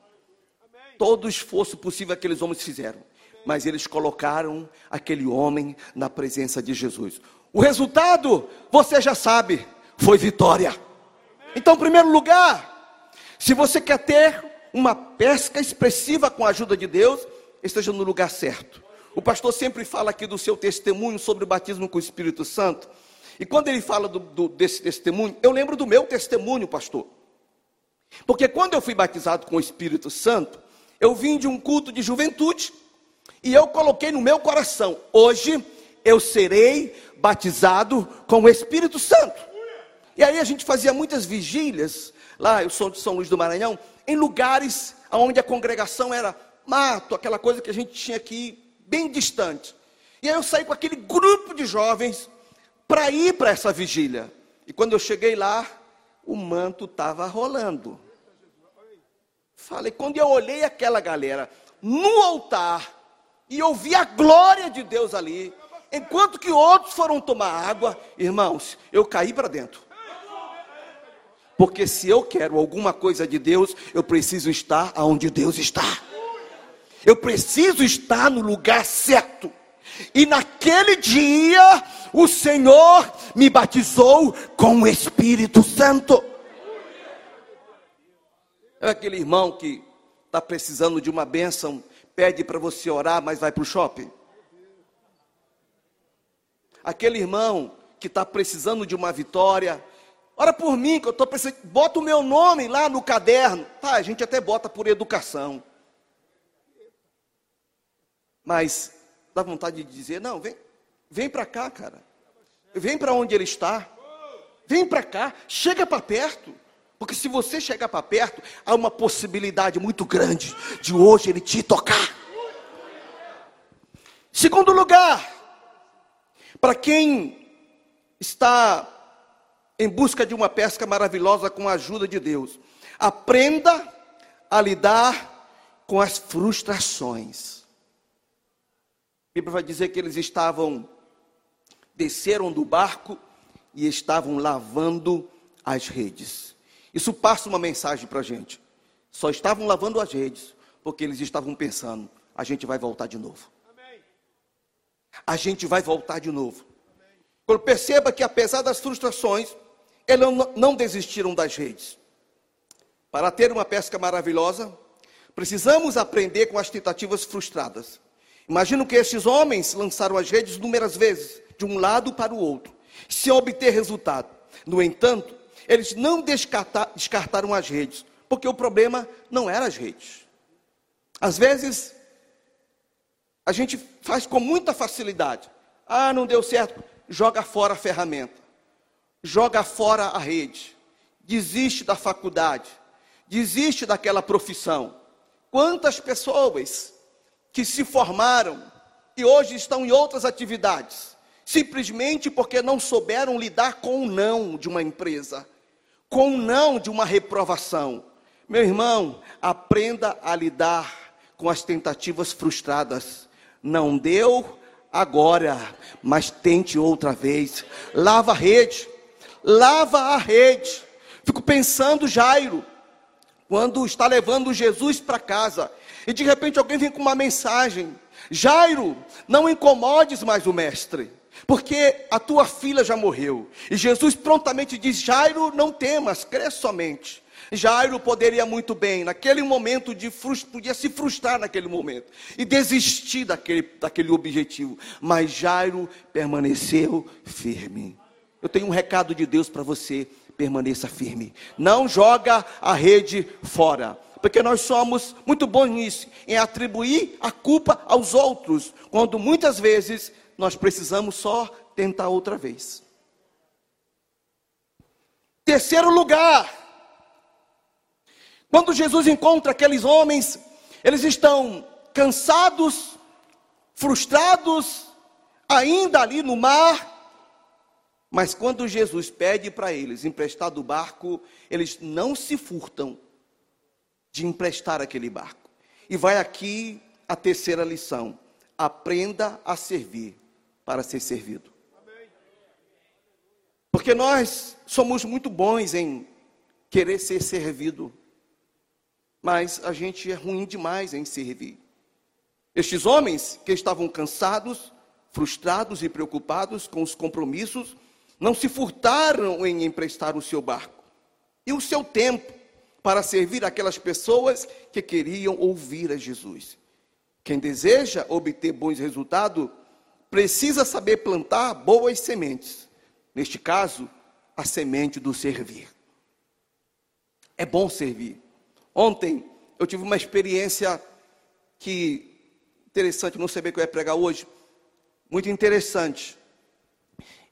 Todo 0.98 1.26
o 1.26 1.30
esforço 1.30 1.78
possível 1.78 2.14
aqueles 2.14 2.42
homens 2.42 2.64
fizeram. 2.64 3.04
mas 3.46 3.66
eles 3.66 3.86
colocaram 3.86 4.68
aquele 4.90 5.26
homem 5.26 5.76
na 5.94 6.10
presença 6.10 6.62
de 6.62 6.74
Jesus. 6.74 7.22
O 7.54 7.62
resultado, 7.62 8.50
você 8.72 9.00
já 9.00 9.14
sabe, 9.14 9.66
foi 9.98 10.18
vitória. 10.18 10.76
Então, 11.56 11.76
em 11.76 11.80
primeiro 11.80 12.12
lugar, 12.12 13.14
se 13.40 13.54
você 13.54 13.80
quer 13.80 14.00
ter 14.00 14.44
uma 14.74 14.94
pesca 14.94 15.60
expressiva 15.60 16.30
com 16.30 16.44
a 16.44 16.50
ajuda 16.50 16.76
de 16.76 16.88
Deus, 16.88 17.26
esteja 17.68 17.92
no 17.92 18.04
lugar 18.04 18.30
certo. 18.30 18.84
O 19.16 19.22
pastor 19.22 19.54
sempre 19.54 19.86
fala 19.86 20.12
aqui 20.12 20.28
do 20.28 20.38
seu 20.38 20.58
testemunho 20.58 21.18
sobre 21.18 21.44
o 21.44 21.48
batismo 21.48 21.88
com 21.88 21.98
o 21.98 22.02
Espírito 22.02 22.44
Santo. 22.44 22.90
E 23.40 23.46
quando 23.46 23.68
ele 23.68 23.82
fala 23.82 24.08
do, 24.08 24.20
do, 24.20 24.48
desse 24.50 24.82
testemunho, 24.82 25.36
eu 25.42 25.52
lembro 25.52 25.76
do 25.76 25.86
meu 25.88 26.04
testemunho, 26.04 26.68
pastor. 26.68 27.08
Porque 28.26 28.48
quando 28.48 28.74
eu 28.74 28.82
fui 28.82 28.94
batizado 28.94 29.46
com 29.46 29.56
o 29.56 29.60
Espírito 29.60 30.10
Santo, 30.10 30.60
eu 31.00 31.14
vim 31.16 31.38
de 31.38 31.48
um 31.48 31.60
culto 31.60 31.92
de 31.92 32.02
juventude 32.02 32.74
e 33.44 33.54
eu 33.54 33.68
coloquei 33.68 34.12
no 34.12 34.22
meu 34.22 34.40
coração: 34.40 34.98
hoje 35.12 35.64
eu 36.04 36.20
serei 36.20 36.96
batizado 37.18 38.08
com 38.28 38.42
o 38.42 38.50
Espírito 38.50 39.00
Santo. 39.00 39.42
E 40.16 40.24
aí 40.24 40.40
a 40.40 40.44
gente 40.44 40.64
fazia 40.64 40.94
muitas 40.94 41.26
vigílias, 41.26 42.14
lá 42.40 42.64
eu 42.64 42.70
sou 42.70 42.90
de 42.90 43.00
São 43.00 43.16
Luís 43.16 43.28
do 43.28 43.38
Maranhão, 43.38 43.78
em 44.08 44.16
lugares 44.16 44.96
onde 45.12 45.40
a 45.40 45.44
congregação 45.44 46.14
era 46.14 46.36
mato, 46.66 47.16
aquela 47.16 47.38
coisa 47.40 47.62
que 47.62 47.70
a 47.70 47.74
gente 47.74 47.94
tinha 47.94 48.20
que 48.20 48.64
bem 48.88 49.12
distante. 49.12 49.76
E 50.22 50.30
aí 50.30 50.36
eu 50.36 50.44
saí 50.44 50.66
com 50.66 50.74
aquele 50.74 50.96
grupo 50.96 51.54
de 51.54 51.66
jovens 51.66 52.30
para 52.88 53.10
ir 53.12 53.34
para 53.34 53.52
essa 53.52 53.72
vigília. 53.72 54.32
E 54.66 54.74
quando 54.74 54.94
eu 54.94 55.00
cheguei 55.00 55.36
lá, 55.36 55.68
o 56.26 56.36
manto 56.36 56.86
estava 56.86 57.26
rolando. 57.28 58.00
Falei, 59.56 59.92
quando 59.92 60.18
eu 60.18 60.28
olhei 60.28 60.64
aquela 60.64 61.00
galera 61.00 61.50
no 61.82 62.22
altar 62.22 62.92
e 63.50 63.62
ouvi 63.62 63.96
a 63.96 64.04
glória 64.04 64.70
de 64.70 64.84
Deus 64.84 65.14
ali, 65.14 65.54
enquanto 65.92 66.40
que 66.40 66.52
outros 66.52 66.94
foram 66.94 67.22
tomar 67.22 67.68
água, 67.68 67.98
irmãos, 68.18 68.78
eu 68.92 69.06
caí 69.06 69.34
para 69.34 69.48
dentro. 69.48 69.82
Porque 71.58 71.88
se 71.88 72.10
eu 72.10 72.24
quero 72.24 72.58
alguma 72.58 72.92
coisa 72.92 73.26
de 73.26 73.40
Deus, 73.40 73.76
eu 73.94 74.04
preciso 74.04 74.50
estar 74.50 74.92
aonde 74.96 75.30
Deus 75.30 75.58
está. 75.58 75.84
Eu 77.06 77.16
preciso 77.16 77.84
estar 77.84 78.32
no 78.32 78.42
lugar 78.42 78.84
certo. 78.84 79.52
E 80.14 80.26
naquele 80.26 80.96
dia, 80.96 81.84
o 82.12 82.28
Senhor 82.28 83.12
me 83.36 83.50
batizou 83.50 84.34
com 84.58 84.82
o 84.82 84.88
Espírito 84.88 85.62
Santo. 85.62 86.24
É 88.82 88.90
aquele 88.90 89.18
irmão 89.18 89.52
que 89.52 89.84
está 90.26 90.42
precisando 90.42 91.00
de 91.00 91.10
uma 91.10 91.24
bênção, 91.24 91.84
pede 92.16 92.44
para 92.44 92.60
você 92.60 92.90
orar, 92.90 93.22
mas 93.22 93.40
vai 93.40 93.52
para 93.52 93.62
o 93.62 93.66
shopping. 93.66 94.12
Aquele 96.84 97.20
irmão 97.20 97.72
que 98.00 98.08
está 98.08 98.26
precisando 98.26 98.86
de 98.86 98.96
uma 98.96 99.12
vitória, 99.12 99.84
ora 100.36 100.52
por 100.52 100.76
mim, 100.76 101.00
que 101.00 101.08
eu 101.08 101.12
estou 101.12 101.26
precisando, 101.26 101.58
bota 101.64 102.00
o 102.00 102.04
meu 102.04 102.22
nome 102.22 102.68
lá 102.68 102.90
no 102.90 103.02
caderno. 103.02 103.66
Tá, 103.80 103.94
a 103.94 104.02
gente 104.02 104.24
até 104.24 104.42
bota 104.42 104.68
por 104.68 104.88
educação. 104.88 105.64
Mas 108.46 108.94
dá 109.34 109.42
vontade 109.42 109.84
de 109.84 109.92
dizer: 109.92 110.22
não, 110.22 110.40
vem, 110.40 110.56
vem 111.10 111.30
para 111.30 111.46
cá, 111.46 111.70
cara. 111.70 112.02
Vem 112.74 112.98
para 112.98 113.12
onde 113.14 113.34
ele 113.34 113.44
está. 113.44 113.90
Vem 114.68 114.86
para 114.86 115.04
cá, 115.04 115.34
chega 115.48 115.86
para 115.86 116.02
perto. 116.02 116.54
Porque 116.98 117.14
se 117.14 117.28
você 117.28 117.60
chegar 117.60 117.90
para 117.90 118.02
perto, 118.02 118.42
há 118.66 118.74
uma 118.74 118.90
possibilidade 118.90 119.80
muito 119.80 120.06
grande 120.06 120.56
de 120.82 120.94
hoje 120.94 121.30
ele 121.30 121.42
te 121.42 121.62
tocar. 121.62 122.16
Segundo 124.32 124.72
lugar, 124.72 125.34
para 126.60 126.74
quem 126.74 127.48
está 128.20 128.88
em 129.78 129.90
busca 129.90 130.26
de 130.26 130.34
uma 130.34 130.48
pesca 130.48 130.86
maravilhosa 130.86 131.50
com 131.50 131.68
a 131.68 131.74
ajuda 131.74 132.08
de 132.08 132.20
Deus, 132.20 132.58
aprenda 132.98 133.94
a 134.50 134.62
lidar 134.62 135.84
com 135.86 136.00
as 136.00 136.18
frustrações. 136.18 137.65
Bíblia 139.36 139.52
vai 139.52 139.64
dizer 139.64 139.90
que 139.90 140.00
eles 140.00 140.16
estavam, 140.16 140.88
desceram 141.94 142.54
do 142.54 142.64
barco 142.64 143.20
e 143.74 143.86
estavam 143.86 144.38
lavando 144.38 145.30
as 145.62 145.90
redes. 145.90 146.56
Isso 146.94 147.12
passa 147.12 147.50
uma 147.50 147.60
mensagem 147.60 148.08
para 148.08 148.22
a 148.22 148.24
gente. 148.24 148.62
Só 149.12 149.30
estavam 149.30 149.68
lavando 149.68 150.00
as 150.00 150.10
redes, 150.14 150.56
porque 150.82 151.04
eles 151.04 151.20
estavam 151.20 151.54
pensando: 151.54 152.10
a 152.34 152.46
gente 152.46 152.66
vai 152.66 152.80
voltar 152.80 153.08
de 153.08 153.18
novo. 153.18 153.52
A 155.28 155.36
gente 155.36 155.66
vai 155.66 155.82
voltar 155.82 156.20
de 156.20 156.32
novo. 156.32 156.64
Quando 157.46 157.60
perceba 157.60 158.14
que, 158.14 158.24
apesar 158.24 158.62
das 158.62 158.80
frustrações, 158.80 159.54
eles 160.08 160.26
não 160.56 160.74
desistiram 160.74 161.36
das 161.36 161.58
redes. 161.58 161.98
Para 163.12 163.30
ter 163.32 163.52
uma 163.52 163.66
pesca 163.66 164.00
maravilhosa, 164.00 164.74
precisamos 165.36 165.98
aprender 165.98 166.46
com 166.46 166.58
as 166.58 166.70
tentativas 166.70 167.26
frustradas. 167.26 168.00
Imagino 168.48 168.86
que 168.86 168.96
estes 168.96 169.26
homens 169.26 169.74
lançaram 169.74 170.18
as 170.18 170.30
redes 170.30 170.56
inúmeras 170.56 170.96
vezes, 170.96 171.42
de 171.58 171.66
um 171.66 171.78
lado 171.78 172.14
para 172.14 172.34
o 172.34 172.38
outro, 172.38 172.74
sem 173.10 173.32
obter 173.32 173.72
resultado. 173.72 174.30
No 174.66 174.82
entanto, 174.82 175.34
eles 175.68 175.96
não 175.96 176.22
descartaram 176.22 177.54
as 177.54 177.70
redes, 177.70 178.06
porque 178.30 178.48
o 178.48 178.54
problema 178.54 179.08
não 179.32 179.50
era 179.50 179.66
as 179.66 179.76
redes. 179.76 180.26
Às 181.20 181.38
vezes, 181.38 181.96
a 183.46 183.52
gente 183.52 183.78
faz 184.02 184.26
com 184.26 184.40
muita 184.40 184.74
facilidade. 184.74 185.50
Ah, 185.88 186.12
não 186.14 186.26
deu 186.26 186.42
certo, 186.44 186.84
joga 187.08 187.42
fora 187.42 187.74
a 187.74 187.78
ferramenta, 187.78 188.42
joga 189.24 189.64
fora 189.64 190.06
a 190.06 190.18
rede, 190.18 190.76
desiste 191.22 191.84
da 191.84 191.96
faculdade, 191.96 192.70
desiste 193.28 193.86
daquela 193.86 194.22
profissão. 194.22 194.96
Quantas 195.52 196.00
pessoas 196.00 196.95
que 197.56 197.64
se 197.64 197.86
formaram 197.86 198.62
e 199.16 199.24
hoje 199.24 199.56
estão 199.56 199.86
em 199.86 199.92
outras 199.94 200.26
atividades, 200.26 201.16
simplesmente 201.46 202.30
porque 202.30 202.62
não 202.62 202.78
souberam 202.78 203.40
lidar 203.40 203.76
com 203.76 204.04
o 204.04 204.06
não 204.06 204.58
de 204.58 204.68
uma 204.68 204.82
empresa, 204.82 205.48
com 206.10 206.36
o 206.36 206.38
não 206.38 206.78
de 206.78 206.90
uma 206.90 207.06
reprovação. 207.06 208.04
Meu 208.50 208.62
irmão, 208.62 209.22
aprenda 209.42 210.20
a 210.22 210.36
lidar 210.36 211.16
com 211.38 211.50
as 211.50 211.64
tentativas 211.64 212.34
frustradas. 212.34 213.30
Não 213.64 213.98
deu 213.98 214.60
agora, 214.92 215.58
mas 216.04 216.30
tente 216.30 216.78
outra 216.78 217.14
vez. 217.14 217.64
Lava 217.94 218.34
a 218.34 218.36
rede, 218.36 218.86
lava 219.42 219.98
a 219.98 220.18
rede. 220.18 220.84
Fico 221.24 221.42
pensando, 221.42 222.06
Jairo, 222.06 222.66
quando 223.48 223.86
está 223.86 224.08
levando 224.08 224.54
Jesus 224.54 225.00
para 225.00 225.20
casa, 225.20 225.72
e 226.08 226.14
de 226.14 226.24
repente 226.24 226.60
alguém 226.60 226.78
vem 226.78 226.92
com 226.92 227.02
uma 227.02 227.16
mensagem: 227.16 227.96
Jairo, 228.30 228.96
não 229.28 229.50
incomodes 229.50 230.24
mais 230.24 230.46
o 230.46 230.54
mestre, 230.54 231.10
porque 231.48 232.06
a 232.12 232.20
tua 232.20 232.46
filha 232.46 232.84
já 232.84 232.96
morreu. 232.96 233.50
E 233.70 233.76
Jesus 233.76 234.16
prontamente 234.16 234.78
diz: 234.78 234.98
Jairo, 234.98 235.52
não 235.56 235.72
temas, 235.72 236.24
crê 236.24 236.50
somente. 236.52 237.24
Jairo 237.52 238.00
poderia 238.00 238.46
muito 238.46 238.74
bem, 238.74 239.04
naquele 239.04 239.44
momento, 239.44 239.94
de 239.94 240.10
podia 240.52 240.74
se 240.74 240.90
frustrar 240.90 241.40
naquele 241.40 241.68
momento 241.68 242.12
e 242.38 242.44
desistir 242.44 243.26
daquele, 243.26 243.62
daquele 243.80 244.12
objetivo, 244.12 244.78
mas 245.00 245.32
Jairo 245.32 245.88
permaneceu 246.12 247.06
firme. 247.24 247.98
Eu 248.42 248.50
tenho 248.50 248.66
um 248.66 248.72
recado 248.72 249.14
de 249.14 249.26
Deus 249.26 249.48
para 249.48 249.64
você: 249.64 250.08
permaneça 250.36 250.88
firme, 250.88 251.34
não 251.58 251.88
joga 251.88 252.44
a 252.62 252.74
rede 252.74 253.28
fora 253.44 253.98
porque 254.26 254.42
nós 254.42 254.62
somos 254.62 255.16
muito 255.24 255.46
bons 255.46 255.68
nisso, 255.68 256.08
em 256.28 256.36
atribuir 256.36 257.16
a 257.22 257.32
culpa 257.32 257.80
aos 257.86 258.16
outros, 258.16 258.74
quando 258.90 259.20
muitas 259.20 259.60
vezes 259.60 260.12
nós 260.36 260.56
precisamos 260.56 261.14
só 261.14 261.46
tentar 261.76 262.08
outra 262.08 262.36
vez. 262.36 262.82
Terceiro 265.46 265.92
lugar, 265.92 266.52
quando 268.50 268.74
Jesus 268.74 269.06
encontra 269.06 269.52
aqueles 269.52 269.84
homens, 269.84 270.40
eles 270.84 271.04
estão 271.04 271.64
cansados, 271.94 272.98
frustrados, 273.76 274.88
ainda 275.48 276.02
ali 276.02 276.24
no 276.24 276.36
mar, 276.36 277.14
mas 278.10 278.34
quando 278.34 278.68
Jesus 278.68 279.12
pede 279.12 279.52
para 279.52 279.72
eles 279.72 280.04
emprestar 280.04 280.50
do 280.50 280.64
barco, 280.64 281.22
eles 281.48 281.78
não 281.80 282.16
se 282.16 282.38
furtam, 282.38 283.05
de 284.16 284.26
emprestar 284.26 284.82
aquele 284.82 285.10
barco. 285.10 285.50
E 285.90 285.98
vai 285.98 286.18
aqui 286.18 286.82
a 287.06 287.18
terceira 287.18 287.66
lição: 287.66 288.18
aprenda 288.58 289.42
a 289.44 289.58
servir 289.58 290.18
para 290.64 290.82
ser 290.84 291.02
servido. 291.02 291.52
Porque 293.70 293.94
nós 293.94 294.56
somos 294.66 295.04
muito 295.04 295.30
bons 295.30 295.74
em 295.74 296.08
querer 296.70 296.98
ser 296.98 297.22
servido, 297.22 297.92
mas 299.22 299.62
a 299.66 299.74
gente 299.74 300.10
é 300.10 300.16
ruim 300.16 300.46
demais 300.46 300.94
em 300.94 301.04
servir. 301.04 301.60
Estes 302.56 302.86
homens 302.86 303.38
que 303.46 303.52
estavam 303.52 303.90
cansados, 303.90 304.72
frustrados 305.12 305.84
e 305.84 305.90
preocupados 305.90 306.68
com 306.68 306.82
os 306.82 306.96
compromissos, 306.96 307.76
não 308.18 308.34
se 308.34 308.48
furtaram 308.48 309.46
em 309.46 309.66
emprestar 309.66 310.16
o 310.16 310.22
seu 310.22 310.42
barco 310.42 310.86
e 311.46 311.52
o 311.52 311.60
seu 311.60 311.84
tempo 311.84 312.35
para 312.86 313.02
servir 313.02 313.44
aquelas 313.44 313.80
pessoas 313.80 314.48
que 314.72 314.80
queriam 314.80 315.36
ouvir 315.40 315.92
a 315.92 315.98
Jesus. 315.98 316.56
Quem 317.24 317.40
deseja 317.40 318.06
obter 318.08 318.52
bons 318.52 318.78
resultados 318.78 319.50
precisa 320.12 320.64
saber 320.64 320.98
plantar 320.98 321.56
boas 321.56 322.00
sementes. 322.00 322.70
Neste 323.16 323.40
caso, 323.40 323.90
a 324.38 324.46
semente 324.46 325.00
do 325.00 325.16
servir. 325.16 325.68
É 327.36 327.44
bom 327.44 327.68
servir. 327.70 328.22
Ontem 328.76 329.26
eu 329.58 329.66
tive 329.66 329.82
uma 329.82 329.98
experiência 329.98 330.80
que 331.58 332.38
interessante, 332.68 333.18
não 333.18 333.28
sabia 333.28 333.52
que 333.52 333.60
eu 333.60 333.64
ia 333.64 333.68
pregar 333.68 333.96
hoje. 333.96 334.28
Muito 335.10 335.28
interessante. 335.28 336.16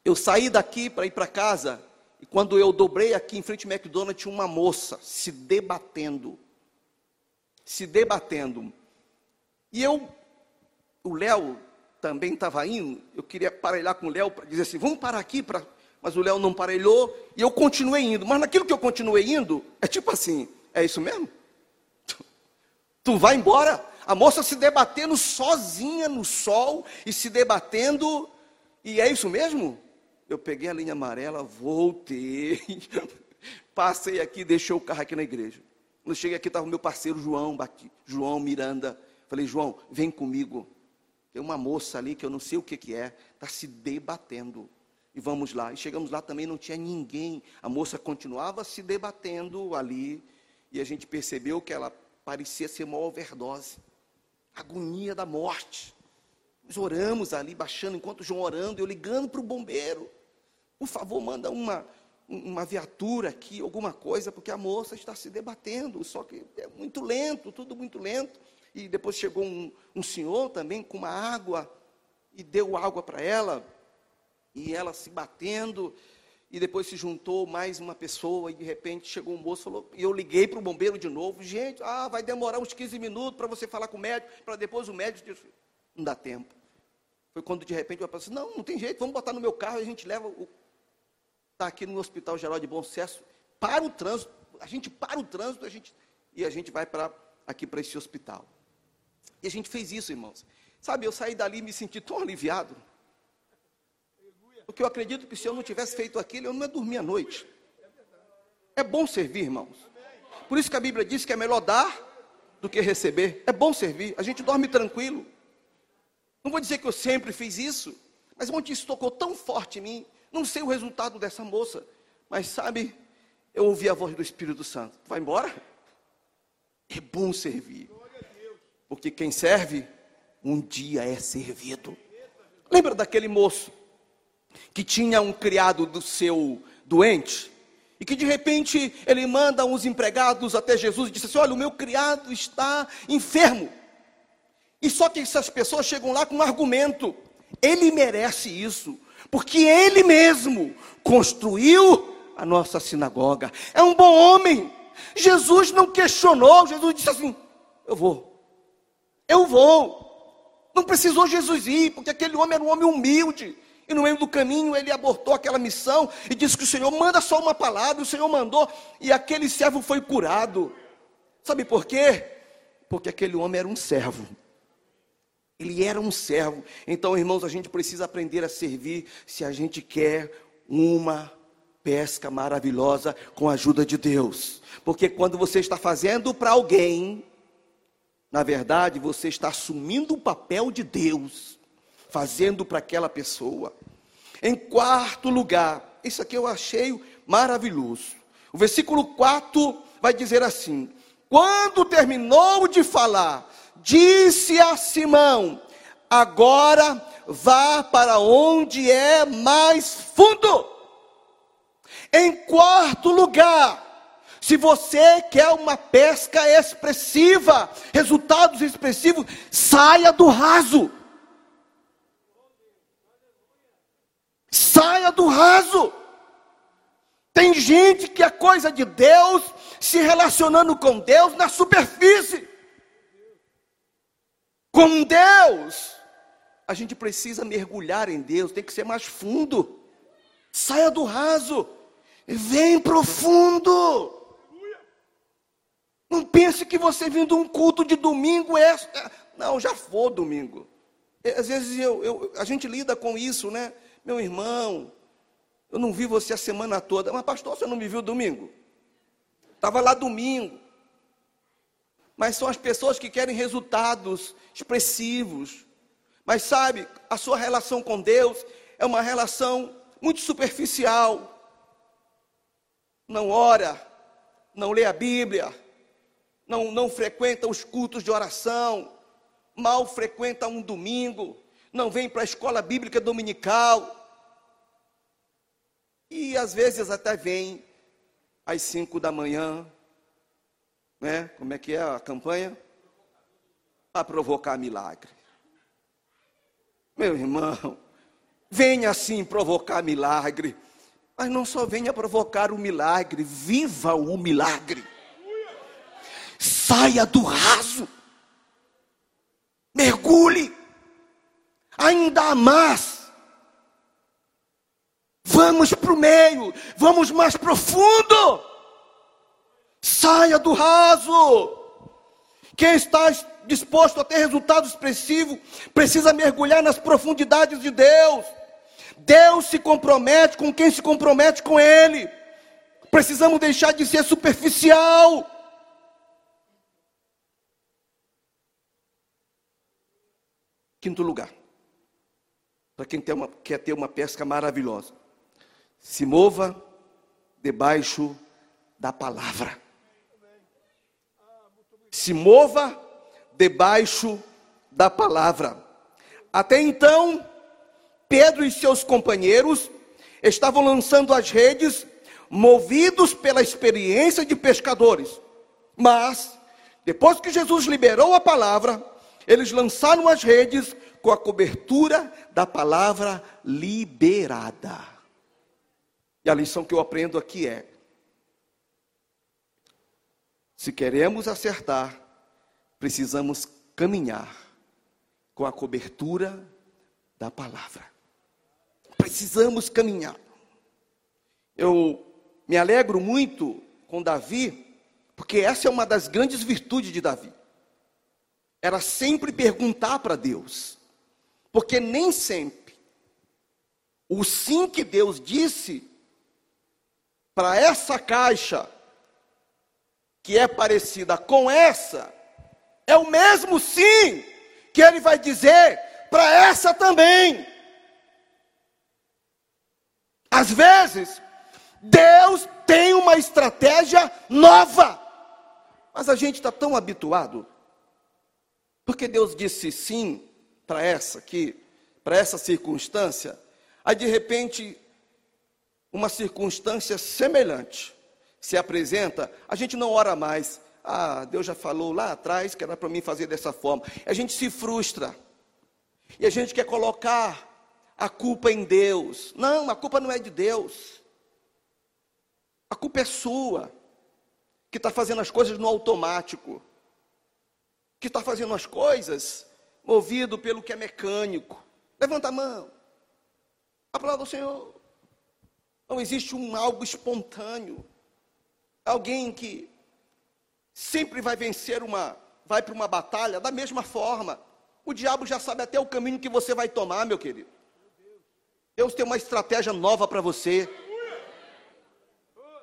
Eu 0.03 0.15
saí 0.15 0.49
daqui 0.49 0.89
para 0.89 1.05
ir 1.05 1.11
para 1.11 1.27
casa 1.27 1.79
e 2.23 2.25
quando 2.25 2.57
eu 2.57 2.71
dobrei 2.71 3.13
aqui 3.13 3.37
em 3.37 3.41
frente 3.41 3.67
ao 3.67 3.73
McDonald's 3.73 4.21
tinha 4.21 4.33
uma 4.33 4.47
moça 4.47 4.97
se 5.01 5.29
debatendo. 5.29 6.39
Se 7.65 7.85
debatendo. 7.85 8.71
E 9.73 9.83
eu, 9.83 10.07
o 11.03 11.15
Léo 11.15 11.59
também 11.99 12.33
estava 12.33 12.65
indo, 12.65 13.01
eu 13.13 13.21
queria 13.21 13.51
parelhar 13.51 13.95
com 13.95 14.07
o 14.07 14.09
Léo 14.09 14.31
para 14.31 14.45
dizer 14.45 14.61
assim, 14.61 14.77
vamos 14.77 14.99
parar 14.99 15.19
aqui 15.19 15.43
para 15.43 15.65
mas 16.01 16.15
o 16.15 16.21
Léo 16.21 16.39
não 16.39 16.53
parelhou 16.53 17.13
e 17.35 17.41
eu 17.41 17.51
continuei 17.51 18.03
indo. 18.03 18.25
Mas 18.25 18.39
naquilo 18.39 18.63
que 18.63 18.71
eu 18.71 18.77
continuei 18.77 19.25
indo, 19.25 19.61
é 19.81 19.87
tipo 19.87 20.09
assim: 20.09 20.47
é 20.73 20.83
isso 20.83 21.01
mesmo? 21.01 21.27
Tu 23.03 23.17
vai 23.17 23.35
embora? 23.35 23.85
A 24.05 24.15
moça 24.15 24.41
se 24.43 24.55
debatendo 24.55 25.17
sozinha 25.17 26.07
no 26.07 26.23
sol 26.23 26.85
e 27.05 27.11
se 27.11 27.29
debatendo, 27.29 28.29
e 28.81 29.01
é 29.01 29.11
isso 29.11 29.29
mesmo? 29.29 29.77
Eu 30.29 30.37
peguei 30.37 30.69
a 30.69 30.73
linha 30.73 30.93
amarela, 30.93 31.43
voltei, 31.43 32.61
passei 33.75 34.21
aqui, 34.21 34.43
deixei 34.43 34.75
o 34.75 34.79
carro 34.79 35.01
aqui 35.01 35.15
na 35.15 35.23
igreja. 35.23 35.61
Quando 36.03 36.15
cheguei 36.15 36.35
aqui, 36.35 36.49
estava 36.49 36.65
o 36.65 36.69
meu 36.69 36.79
parceiro 36.79 37.19
João, 37.19 37.57
João 38.05 38.39
Miranda. 38.39 38.99
Falei, 39.27 39.47
João, 39.47 39.79
vem 39.89 40.11
comigo. 40.11 40.67
Tem 41.31 41.41
uma 41.41 41.57
moça 41.57 41.97
ali 41.97 42.13
que 42.13 42.25
eu 42.25 42.29
não 42.29 42.39
sei 42.39 42.57
o 42.57 42.63
que, 42.63 42.77
que 42.77 42.93
é, 42.93 43.15
está 43.33 43.47
se 43.47 43.65
debatendo. 43.65 44.69
E 45.15 45.19
vamos 45.19 45.53
lá. 45.53 45.71
E 45.71 45.77
chegamos 45.77 46.11
lá 46.11 46.21
também 46.21 46.45
não 46.45 46.57
tinha 46.57 46.77
ninguém. 46.77 47.41
A 47.61 47.69
moça 47.69 47.97
continuava 47.97 48.63
se 48.63 48.81
debatendo 48.83 49.75
ali. 49.75 50.23
E 50.71 50.81
a 50.81 50.83
gente 50.83 51.07
percebeu 51.07 51.61
que 51.61 51.71
ela 51.71 51.91
parecia 52.25 52.67
ser 52.67 52.83
uma 52.83 52.97
overdose. 52.97 53.77
Agonia 54.55 55.15
da 55.15 55.25
morte. 55.25 55.93
Nós 56.63 56.77
oramos 56.77 57.33
ali, 57.33 57.53
baixando, 57.53 57.97
enquanto 57.97 58.23
João 58.23 58.41
orando, 58.41 58.81
eu 58.81 58.85
ligando 58.85 59.29
para 59.29 59.39
o 59.39 59.43
bombeiro. 59.43 60.09
Por 60.79 60.87
favor, 60.87 61.21
manda 61.21 61.49
uma, 61.49 61.85
uma 62.27 62.65
viatura 62.65 63.29
aqui, 63.29 63.61
alguma 63.61 63.93
coisa, 63.93 64.31
porque 64.31 64.51
a 64.51 64.57
moça 64.57 64.95
está 64.95 65.13
se 65.13 65.29
debatendo. 65.29 66.03
Só 66.03 66.23
que 66.23 66.45
é 66.57 66.67
muito 66.67 67.03
lento, 67.03 67.51
tudo 67.51 67.75
muito 67.75 67.99
lento. 67.99 68.39
E 68.73 68.87
depois 68.87 69.15
chegou 69.15 69.43
um, 69.43 69.71
um 69.95 70.01
senhor 70.01 70.49
também 70.49 70.81
com 70.81 70.97
uma 70.97 71.09
água 71.09 71.71
e 72.33 72.43
deu 72.43 72.75
água 72.75 73.03
para 73.03 73.21
ela 73.21 73.65
e 74.55 74.75
ela 74.75 74.93
se 74.93 75.09
batendo, 75.09 75.95
e 76.51 76.59
depois 76.59 76.85
se 76.85 76.95
juntou 76.95 77.47
mais 77.47 77.79
uma 77.79 77.95
pessoa, 77.95 78.51
e 78.51 78.53
de 78.53 78.63
repente 78.63 79.07
chegou 79.07 79.33
um 79.33 79.37
moço 79.37 79.63
falou, 79.63 79.89
e 79.95 80.03
eu 80.03 80.13
liguei 80.13 80.47
para 80.47 80.59
o 80.59 80.61
bombeiro 80.61 80.97
de 80.97 81.09
novo, 81.09 81.41
gente, 81.41 81.81
ah, 81.81 82.07
vai 82.07 82.21
demorar 82.21 82.59
uns 82.59 82.73
15 82.73 82.99
minutos 82.99 83.35
para 83.35 83.47
você 83.47 83.67
falar 83.67 83.87
com 83.87 83.97
o 83.97 83.99
médico, 83.99 84.31
para 84.45 84.55
depois 84.55 84.87
o 84.87 84.93
médico 84.93 85.35
não 85.95 86.03
dá 86.03 86.15
tempo. 86.15 86.53
Foi 87.33 87.41
quando 87.41 87.65
de 87.65 87.73
repente 87.73 88.01
eu 88.01 88.07
falei 88.07 88.23
assim, 88.23 88.33
não, 88.33 88.55
não 88.55 88.63
tem 88.63 88.77
jeito, 88.77 88.99
vamos 88.99 89.13
botar 89.13 89.33
no 89.33 89.41
meu 89.41 89.53
carro, 89.53 89.77
a 89.77 89.83
gente 89.83 90.07
leva, 90.07 90.31
está 91.51 91.67
aqui 91.67 91.85
no 91.85 91.97
Hospital 91.99 92.37
Geral 92.37 92.59
de 92.59 92.67
Bom 92.67 92.83
Sucesso, 92.83 93.23
para 93.59 93.83
o 93.83 93.89
trânsito, 93.89 94.31
a 94.59 94.67
gente 94.67 94.89
para 94.89 95.19
o 95.19 95.23
trânsito, 95.23 95.65
a 95.65 95.69
gente, 95.69 95.93
e 96.35 96.45
a 96.45 96.49
gente 96.49 96.69
vai 96.69 96.85
para 96.85 97.11
aqui 97.47 97.65
para 97.65 97.81
esse 97.81 97.97
hospital. 97.97 98.45
E 99.41 99.47
a 99.47 99.51
gente 99.51 99.69
fez 99.69 99.91
isso, 99.91 100.11
irmãos. 100.11 100.45
Sabe, 100.79 101.05
eu 101.05 101.11
saí 101.11 101.35
dali 101.35 101.59
e 101.59 101.61
me 101.61 101.73
senti 101.73 101.99
tão 101.99 102.19
aliviado. 102.19 102.75
Porque 104.65 104.81
eu 104.81 104.87
acredito 104.87 105.27
que 105.27 105.35
se 105.35 105.47
eu 105.47 105.53
não 105.53 105.63
tivesse 105.63 105.95
feito 105.95 106.19
aquilo, 106.19 106.47
eu 106.47 106.53
não 106.53 106.61
ia 106.61 106.67
dormir 106.67 106.97
à 106.97 107.03
noite. 107.03 107.45
É 108.75 108.83
bom 108.83 109.05
servir, 109.05 109.43
irmãos. 109.43 109.77
Por 110.47 110.57
isso 110.57 110.69
que 110.69 110.77
a 110.77 110.79
Bíblia 110.79 111.05
diz 111.05 111.25
que 111.25 111.33
é 111.33 111.35
melhor 111.35 111.59
dar 111.59 112.11
do 112.61 112.69
que 112.69 112.79
receber. 112.79 113.43
É 113.45 113.51
bom 113.51 113.73
servir. 113.73 114.13
A 114.17 114.23
gente 114.23 114.41
dorme 114.41 114.67
tranquilo. 114.67 115.25
Não 116.43 116.51
vou 116.51 116.59
dizer 116.59 116.77
que 116.79 116.87
eu 116.87 116.91
sempre 116.91 117.31
fiz 117.31 117.57
isso, 117.57 117.95
mas 118.35 118.49
ontem 118.49 118.73
isso 118.73 118.85
tocou 118.85 119.09
tão 119.09 119.33
forte 119.33 119.79
em 119.79 119.81
mim. 119.81 120.05
Não 120.31 120.43
sei 120.43 120.61
o 120.61 120.67
resultado 120.67 121.17
dessa 121.17 121.43
moça, 121.43 121.85
mas 122.29 122.47
sabe, 122.47 122.93
eu 123.53 123.65
ouvi 123.65 123.87
a 123.87 123.93
voz 123.93 124.15
do 124.15 124.21
Espírito 124.21 124.63
Santo. 124.63 124.97
Vai 125.07 125.19
embora? 125.19 125.55
É 126.89 126.99
bom 126.99 127.31
servir. 127.31 127.89
Porque 128.89 129.09
quem 129.09 129.31
serve, 129.31 129.87
um 130.43 130.59
dia 130.59 131.03
é 131.03 131.15
servido. 131.15 131.95
Lembra 132.69 132.93
daquele 132.93 133.27
moço 133.27 133.71
que 134.73 134.83
tinha 134.83 135.21
um 135.21 135.31
criado 135.31 135.85
do 135.85 136.01
seu 136.01 136.61
doente, 136.85 137.51
e 137.99 138.05
que 138.05 138.15
de 138.15 138.25
repente 138.25 138.93
ele 139.07 139.25
manda 139.25 139.65
uns 139.65 139.85
empregados 139.85 140.55
até 140.55 140.75
Jesus 140.75 141.07
e 141.07 141.11
disse 141.11 141.27
assim: 141.27 141.37
Olha, 141.37 141.53
o 141.53 141.57
meu 141.57 141.71
criado 141.71 142.33
está 142.33 142.87
enfermo. 143.07 143.71
E 144.83 144.89
só 144.89 145.07
que 145.07 145.21
essas 145.21 145.49
pessoas 145.49 145.85
chegam 145.85 146.11
lá 146.11 146.25
com 146.25 146.35
um 146.35 146.41
argumento: 146.41 147.15
ele 147.61 147.89
merece 147.89 148.49
isso, 148.49 148.99
porque 149.31 149.59
ele 149.59 150.03
mesmo 150.03 150.75
construiu 151.01 152.13
a 152.35 152.45
nossa 152.45 152.81
sinagoga. 152.81 153.49
É 153.73 153.81
um 153.81 153.95
bom 153.95 154.13
homem. 154.13 154.69
Jesus 155.15 155.71
não 155.71 155.89
questionou, 155.89 156.67
Jesus 156.67 156.95
disse 156.95 157.09
assim: 157.09 157.33
Eu 157.87 157.95
vou, 157.95 158.45
eu 159.25 159.47
vou. 159.47 160.03
Não 160.75 160.83
precisou 160.83 161.27
Jesus 161.27 161.65
ir, 161.65 161.91
porque 161.91 162.09
aquele 162.09 162.35
homem 162.35 162.55
era 162.55 162.63
um 162.63 162.69
homem 162.69 162.85
humilde. 162.85 163.57
E 163.87 163.93
no 163.93 164.03
meio 164.03 164.17
do 164.17 164.27
caminho 164.27 164.75
ele 164.75 164.91
abortou 164.91 165.33
aquela 165.33 165.57
missão 165.57 166.09
e 166.29 166.35
disse 166.35 166.57
que 166.57 166.63
o 166.63 166.67
Senhor 166.67 166.91
manda 166.91 167.21
só 167.21 167.39
uma 167.39 167.53
palavra, 167.53 168.01
o 168.01 168.05
Senhor 168.05 168.27
mandou 168.27 168.67
e 168.99 169.13
aquele 169.13 169.47
servo 169.47 169.81
foi 169.81 170.01
curado. 170.01 170.73
Sabe 171.41 171.63
por 171.63 171.85
quê? 171.85 172.25
Porque 172.89 173.07
aquele 173.07 173.35
homem 173.35 173.59
era 173.59 173.67
um 173.67 173.75
servo. 173.75 174.25
Ele 175.63 175.83
era 175.83 175.99
um 175.99 176.11
servo. 176.11 176.63
Então, 176.85 177.17
irmãos, 177.17 177.43
a 177.43 177.49
gente 177.49 177.69
precisa 177.69 178.05
aprender 178.05 178.43
a 178.43 178.49
servir 178.49 179.05
se 179.25 179.43
a 179.43 179.51
gente 179.51 179.81
quer 179.81 180.31
uma 180.67 181.31
pesca 181.83 182.31
maravilhosa 182.31 183.15
com 183.35 183.49
a 183.49 183.53
ajuda 183.53 183.85
de 183.85 183.97
Deus. 183.97 184.61
Porque 184.85 185.09
quando 185.09 185.37
você 185.37 185.59
está 185.59 185.77
fazendo 185.77 186.33
para 186.33 186.51
alguém, 186.51 187.23
na 188.31 188.41
verdade, 188.41 188.99
você 188.99 189.27
está 189.27 189.49
assumindo 189.49 190.15
o 190.15 190.19
papel 190.19 190.71
de 190.71 190.83
Deus 190.83 191.59
fazendo 192.09 192.63
para 192.63 192.77
aquela 192.77 193.09
pessoa. 193.09 193.73
Em 194.41 194.55
quarto 194.55 195.29
lugar, 195.29 195.99
isso 196.03 196.21
aqui 196.21 196.37
eu 196.37 196.45
achei 196.45 197.01
maravilhoso. 197.25 198.15
O 198.51 198.57
versículo 198.57 199.05
4 199.15 199.77
vai 200.01 200.13
dizer 200.13 200.43
assim: 200.43 200.89
Quando 201.29 201.85
terminou 201.85 202.67
de 202.67 202.83
falar, 202.83 203.51
disse 203.77 204.59
a 204.59 204.77
Simão: 204.77 205.61
Agora 206.09 207.03
vá 207.27 207.83
para 207.83 208.19
onde 208.19 208.89
é 208.89 209.25
mais 209.25 209.93
fundo. 210.15 210.69
Em 212.11 212.35
quarto 212.45 213.09
lugar, 213.09 213.83
se 214.39 214.57
você 214.57 215.21
quer 215.31 215.49
uma 215.49 215.77
pesca 215.77 216.47
expressiva, 216.59 217.69
resultados 217.93 218.61
expressivos, 218.61 219.25
saia 219.49 220.11
do 220.11 220.27
raso. 220.27 220.91
Saia 224.51 225.11
do 225.11 225.27
raso. 225.27 225.91
Tem 227.33 227.53
gente 227.53 228.07
que 228.07 228.21
é 228.21 228.29
coisa 228.29 228.71
de 228.71 228.85
Deus 228.85 229.43
se 229.79 229.99
relacionando 229.99 230.75
com 230.77 230.99
Deus 230.99 231.35
na 231.35 231.49
superfície. 231.49 232.47
Com 234.73 235.03
Deus, 235.03 235.95
a 236.67 236.73
gente 236.73 236.95
precisa 236.95 237.45
mergulhar 237.45 238.09
em 238.09 238.19
Deus, 238.19 238.51
tem 238.51 238.63
que 238.63 238.73
ser 238.73 238.83
mais 238.83 239.03
fundo. 239.03 239.79
Saia 240.51 240.89
do 240.89 241.03
raso, 241.03 241.69
vem 242.25 242.79
profundo. 242.79 244.19
Não 246.09 246.25
pense 246.25 246.65
que 246.65 246.79
você 246.79 247.07
vindo 247.07 247.37
um 247.37 247.47
culto 247.47 247.85
de 247.85 247.95
domingo 247.95 248.57
é. 248.57 248.75
Não, 249.37 249.59
já 249.59 249.75
foi 249.75 250.09
domingo. 250.09 250.67
Às 251.23 251.47
vezes 251.47 251.79
eu, 251.79 252.03
eu, 252.03 252.33
a 252.35 252.43
gente 252.43 252.67
lida 252.67 252.95
com 252.95 253.15
isso, 253.15 253.51
né? 253.51 253.71
Meu 254.03 254.19
irmão, 254.19 254.91
eu 255.71 255.77
não 255.77 255.93
vi 255.93 256.07
você 256.07 256.33
a 256.33 256.37
semana 256.37 256.81
toda. 256.81 257.13
Mas, 257.13 257.21
pastor, 257.21 257.55
você 257.55 257.67
não 257.67 257.77
me 257.77 257.87
viu 257.87 258.01
domingo? 258.01 258.49
Estava 259.53 259.79
lá 259.81 259.93
domingo. 259.93 260.62
Mas 262.15 262.35
são 262.37 262.47
as 262.47 262.57
pessoas 262.57 262.99
que 262.99 263.09
querem 263.09 263.35
resultados 263.35 264.35
expressivos. 264.53 265.65
Mas 266.25 266.43
sabe, 266.43 266.87
a 267.09 267.17
sua 267.17 267.37
relação 267.37 267.81
com 267.81 268.01
Deus 268.01 268.45
é 268.77 268.85
uma 268.85 269.01
relação 269.01 269.75
muito 270.01 270.21
superficial. 270.21 271.29
Não 273.07 273.29
ora, 273.29 273.79
não 274.55 274.71
lê 274.71 274.85
a 274.85 274.93
Bíblia, 274.93 275.53
não, 276.47 276.71
não 276.71 276.89
frequenta 276.89 277.47
os 277.47 277.63
cultos 277.63 278.03
de 278.03 278.11
oração, 278.11 278.91
mal 279.55 279.85
frequenta 279.85 280.47
um 280.47 280.61
domingo, 280.61 281.37
não 281.71 281.89
vem 281.89 282.07
para 282.09 282.21
a 282.21 282.25
escola 282.25 282.61
bíblica 282.61 283.01
dominical. 283.01 283.99
E 286.09 286.37
às 286.37 286.53
vezes 286.53 286.89
até 286.89 287.17
vem 287.17 287.65
às 288.45 288.61
cinco 288.61 288.99
da 288.99 289.11
manhã, 289.11 289.65
né? 291.03 291.29
Como 291.37 291.53
é 291.53 291.57
que 291.57 291.73
é 291.73 291.81
a 291.81 291.99
campanha? 291.99 292.57
Para 293.91 294.05
provocar 294.05 294.57
milagre. 294.57 295.11
Meu 296.97 297.15
irmão, 297.15 297.77
venha 298.49 298.89
assim 298.89 299.25
provocar 299.25 299.83
milagre, 299.83 300.55
mas 301.17 301.29
não 301.29 301.43
só 301.43 301.65
venha 301.65 301.91
provocar 301.91 302.51
o 302.51 302.57
milagre, 302.57 303.21
viva 303.23 303.93
o 303.93 304.17
milagre. 304.17 304.83
Saia 306.39 307.05
do 307.05 307.21
raso, 307.21 307.87
mergulhe, 309.75 310.55
ainda 311.77 312.33
mais. 312.33 313.11
Vamos 315.25 315.73
para 315.73 315.91
o 315.93 315.97
meio, 315.97 316.53
vamos 316.77 317.11
mais 317.11 317.35
profundo. 317.35 318.52
Saia 319.83 320.39
do 320.39 320.53
raso. 320.53 321.59
Quem 322.55 322.73
está 322.73 323.11
disposto 323.45 323.99
a 323.99 324.05
ter 324.05 324.15
resultado 324.15 324.65
expressivo 324.65 325.37
precisa 325.73 326.13
mergulhar 326.13 326.63
nas 326.63 326.79
profundidades 326.79 327.59
de 327.59 327.69
Deus. 327.69 328.25
Deus 328.99 329.47
se 329.47 329.59
compromete 329.59 330.37
com 330.37 330.53
quem 330.53 330.71
se 330.71 330.81
compromete 330.81 331.43
com 331.43 331.59
Ele. 331.59 332.09
Precisamos 332.89 333.37
deixar 333.39 333.73
de 333.73 333.85
ser 333.85 334.05
superficial. 334.05 335.29
Quinto 340.79 341.03
lugar, 341.03 341.29
para 342.75 342.85
quem 342.85 343.03
uma, 343.13 343.27
quer 343.27 343.57
ter 343.57 343.73
uma 343.73 343.89
pesca 343.89 344.23
maravilhosa, 344.23 344.93
se 345.77 346.05
mova 346.05 346.55
debaixo 347.41 348.17
da 348.79 348.93
palavra. 348.93 349.62
Se 351.93 352.11
mova 352.11 352.75
debaixo 353.37 354.19
da 354.71 354.89
palavra. 354.89 355.63
Até 356.33 356.59
então, 356.59 357.23
Pedro 358.09 358.43
e 358.43 358.49
seus 358.49 358.83
companheiros 358.83 359.69
estavam 360.23 360.65
lançando 360.65 361.13
as 361.13 361.29
redes, 361.29 361.85
movidos 362.31 363.13
pela 363.13 363.43
experiência 363.43 364.25
de 364.25 364.35
pescadores. 364.35 365.21
Mas, 365.77 366.35
depois 366.83 367.19
que 367.19 367.29
Jesus 367.29 367.65
liberou 367.65 368.15
a 368.15 368.19
palavra, 368.19 368.83
eles 369.27 369.51
lançaram 369.51 370.07
as 370.07 370.23
redes 370.23 370.75
com 370.99 371.11
a 371.11 371.17
cobertura 371.17 372.11
da 372.31 372.47
palavra 372.47 373.23
liberada. 373.45 374.79
E 376.25 376.29
a 376.31 376.33
lição 376.33 376.65
que 376.65 376.73
eu 376.73 376.79
aprendo 376.79 377.19
aqui 377.19 377.47
é: 377.47 377.67
se 380.63 380.71
queremos 380.71 381.27
acertar, 381.27 381.99
precisamos 382.79 383.47
caminhar 383.75 384.35
com 385.33 385.45
a 385.45 385.51
cobertura 385.51 386.41
da 387.17 387.31
palavra 387.31 387.93
precisamos 389.13 389.69
caminhar. 389.69 390.15
Eu 391.57 392.03
me 392.47 392.57
alegro 392.57 392.99
muito 393.01 393.61
com 393.85 394.01
Davi, 394.01 394.65
porque 395.15 395.39
essa 395.39 395.67
é 395.67 395.71
uma 395.71 395.85
das 395.85 396.07
grandes 396.07 396.41
virtudes 396.41 396.91
de 396.91 397.01
Davi. 397.01 397.31
Era 398.61 398.79
sempre 398.79 399.31
perguntar 399.31 399.99
para 399.99 400.15
Deus, 400.15 400.77
porque 401.51 401.79
nem 401.79 402.11
sempre 402.11 402.73
o 404.07 404.23
sim 404.23 404.69
que 404.69 404.83
Deus 404.83 405.19
disse 405.19 405.87
para 407.35 407.55
essa 407.57 407.99
caixa, 407.99 408.69
que 410.23 410.37
é 410.37 410.47
parecida 410.47 411.17
com 411.17 411.51
essa, 411.51 412.11
é 412.87 412.95
o 412.97 413.11
mesmo 413.11 413.59
sim 413.59 414.23
que 414.73 414.81
ele 414.81 415.01
vai 415.01 415.19
dizer 415.19 415.77
para 416.09 416.23
essa 416.47 416.73
também. 416.73 417.45
Às 420.31 420.49
vezes, 420.49 421.21
Deus 421.81 422.47
tem 422.65 422.93
uma 422.93 423.17
estratégia 423.17 424.09
nova, 424.29 424.99
mas 425.93 426.07
a 426.07 426.15
gente 426.15 426.35
está 426.35 426.51
tão 426.51 426.75
habituado, 426.75 427.45
porque 428.85 429.09
Deus 429.09 429.35
disse 429.35 429.71
sim 429.73 430.27
para 430.65 430.81
essa 430.81 431.19
aqui, 431.19 431.53
para 432.01 432.17
essa 432.17 432.37
circunstância, 432.37 433.37
aí 433.83 433.95
de 433.95 434.07
repente, 434.07 434.77
uma 435.91 436.07
circunstância 436.07 436.97
semelhante 436.97 437.93
se 438.43 438.57
apresenta, 438.57 439.31
a 439.47 439.55
gente 439.55 439.77
não 439.77 439.89
ora 439.89 440.17
mais. 440.17 440.59
Ah, 440.83 441.23
Deus 441.23 441.45
já 441.45 441.55
falou 441.55 441.93
lá 441.93 442.11
atrás 442.11 442.53
que 442.53 442.61
era 442.61 442.75
para 442.75 442.89
mim 442.89 442.99
fazer 442.99 443.25
dessa 443.25 443.53
forma. 443.53 443.85
A 444.05 444.11
gente 444.11 444.33
se 444.33 444.49
frustra. 444.49 445.15
E 446.19 446.25
a 446.25 446.29
gente 446.29 446.53
quer 446.53 446.65
colocar 446.65 447.49
a 447.97 448.09
culpa 448.09 448.51
em 448.51 448.65
Deus. 448.65 449.33
Não, 449.37 449.69
a 449.69 449.75
culpa 449.77 450.01
não 450.01 450.11
é 450.11 450.19
de 450.19 450.29
Deus. 450.29 451.01
A 452.69 452.75
culpa 452.75 452.99
é 452.99 453.05
sua, 453.05 453.71
que 454.69 454.77
está 454.77 454.91
fazendo 454.91 455.21
as 455.21 455.31
coisas 455.31 455.57
no 455.57 455.65
automático, 455.65 456.61
que 457.97 458.07
está 458.07 458.21
fazendo 458.21 458.53
as 458.53 458.65
coisas 458.65 459.47
movido 459.85 460.37
pelo 460.37 460.61
que 460.61 460.73
é 460.73 460.75
mecânico. 460.75 461.63
Levanta 461.97 462.27
a 462.27 462.31
mão. 462.31 462.69
A 463.93 463.99
palavra 463.99 464.25
do 464.25 464.29
Senhor. 464.29 464.75
Não 465.87 466.01
existe 466.01 466.35
um 466.35 466.57
algo 466.57 466.83
espontâneo. 466.83 467.85
Alguém 468.85 469.31
que 469.31 469.69
sempre 470.73 471.21
vai 471.21 471.35
vencer 471.35 471.83
uma, 471.83 472.17
vai 472.45 472.61
para 472.61 472.73
uma 472.73 472.87
batalha 472.87 473.39
da 473.39 473.51
mesma 473.51 473.83
forma. 473.83 474.39
O 474.85 474.93
diabo 474.93 475.25
já 475.25 475.39
sabe 475.39 475.63
até 475.63 475.79
o 475.79 475.85
caminho 475.85 476.19
que 476.19 476.27
você 476.27 476.53
vai 476.53 476.67
tomar, 476.67 477.05
meu 477.05 477.17
querido. 477.17 477.49
Deus 478.75 478.93
tem 478.93 479.05
uma 479.05 479.17
estratégia 479.17 479.71
nova 479.71 480.07
para 480.07 480.19
você. 480.19 480.67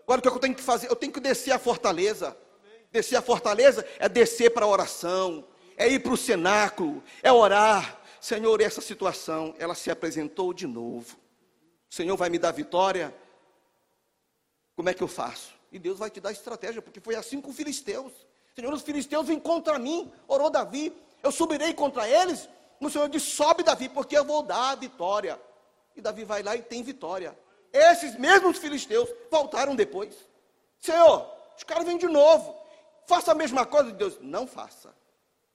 Agora 0.03 0.19
o 0.19 0.23
que 0.23 0.29
eu 0.29 0.39
tenho 0.39 0.55
que 0.55 0.63
fazer? 0.63 0.91
Eu 0.91 0.97
tenho 0.97 1.13
que 1.13 1.21
descer 1.21 1.53
a 1.53 1.59
fortaleza. 1.59 2.37
Descer 2.91 3.17
a 3.17 3.23
fortaleza 3.23 3.87
é 3.99 4.09
descer 4.09 4.51
para 4.51 4.67
a 4.67 4.69
oração, 4.69 5.47
é 5.77 5.89
ir 5.89 6.01
para 6.01 6.13
o 6.13 6.17
cenáculo, 6.17 7.03
é 7.23 7.33
orar. 7.33 8.01
Senhor, 8.21 8.61
essa 8.61 8.81
situação, 8.81 9.55
ela 9.59 9.75
se 9.75 9.91
apresentou 9.91 10.53
de 10.53 10.67
novo. 10.67 11.17
O 11.89 11.95
Senhor 11.95 12.17
vai 12.17 12.29
me 12.29 12.39
dar 12.39 12.51
vitória. 12.51 13.15
Como 14.77 14.89
é 14.89 14.95
que 14.95 15.03
eu 15.03 15.09
faço? 15.09 15.60
E 15.73 15.79
Deus 15.79 15.99
vai 15.99 16.11
te 16.11 16.21
dar 16.21 16.33
estratégia, 16.33 16.83
porque 16.83 17.01
foi 17.01 17.15
assim 17.15 17.41
com 17.41 17.51
os 17.51 17.57
filisteus. 17.57 18.13
Senhor, 18.55 18.73
os 18.73 18.83
filisteus 18.83 19.27
vêm 19.27 19.39
contra 19.39 19.79
mim, 19.79 20.11
orou 20.27 20.51
Davi. 20.51 20.93
Eu 21.23 21.31
subirei 21.31 21.73
contra 21.73 22.09
eles. 22.09 22.49
O 22.81 22.91
Senhor 22.91 23.09
disse: 23.09 23.27
sobe, 23.27 23.63
Davi, 23.63 23.89
porque 23.89 24.17
eu 24.17 24.25
vou 24.25 24.43
dar 24.43 24.71
a 24.71 24.75
vitória. 24.75 25.41
E 25.95 26.01
Davi 26.01 26.25
vai 26.25 26.43
lá 26.43 26.57
e 26.57 26.63
tem 26.63 26.83
vitória. 26.83 27.39
Esses 27.73 28.17
mesmos 28.17 28.59
filisteus 28.59 29.09
voltaram 29.31 29.77
depois. 29.77 30.15
Senhor, 30.81 31.31
os 31.57 31.63
caras 31.63 31.85
vêm 31.85 31.99
de 31.99 32.07
novo. 32.07 32.55
Faça 33.07 33.33
a 33.33 33.35
mesma 33.35 33.67
coisa. 33.67 33.93
Deus, 33.93 34.19
não 34.21 34.47
faça. 34.47 34.95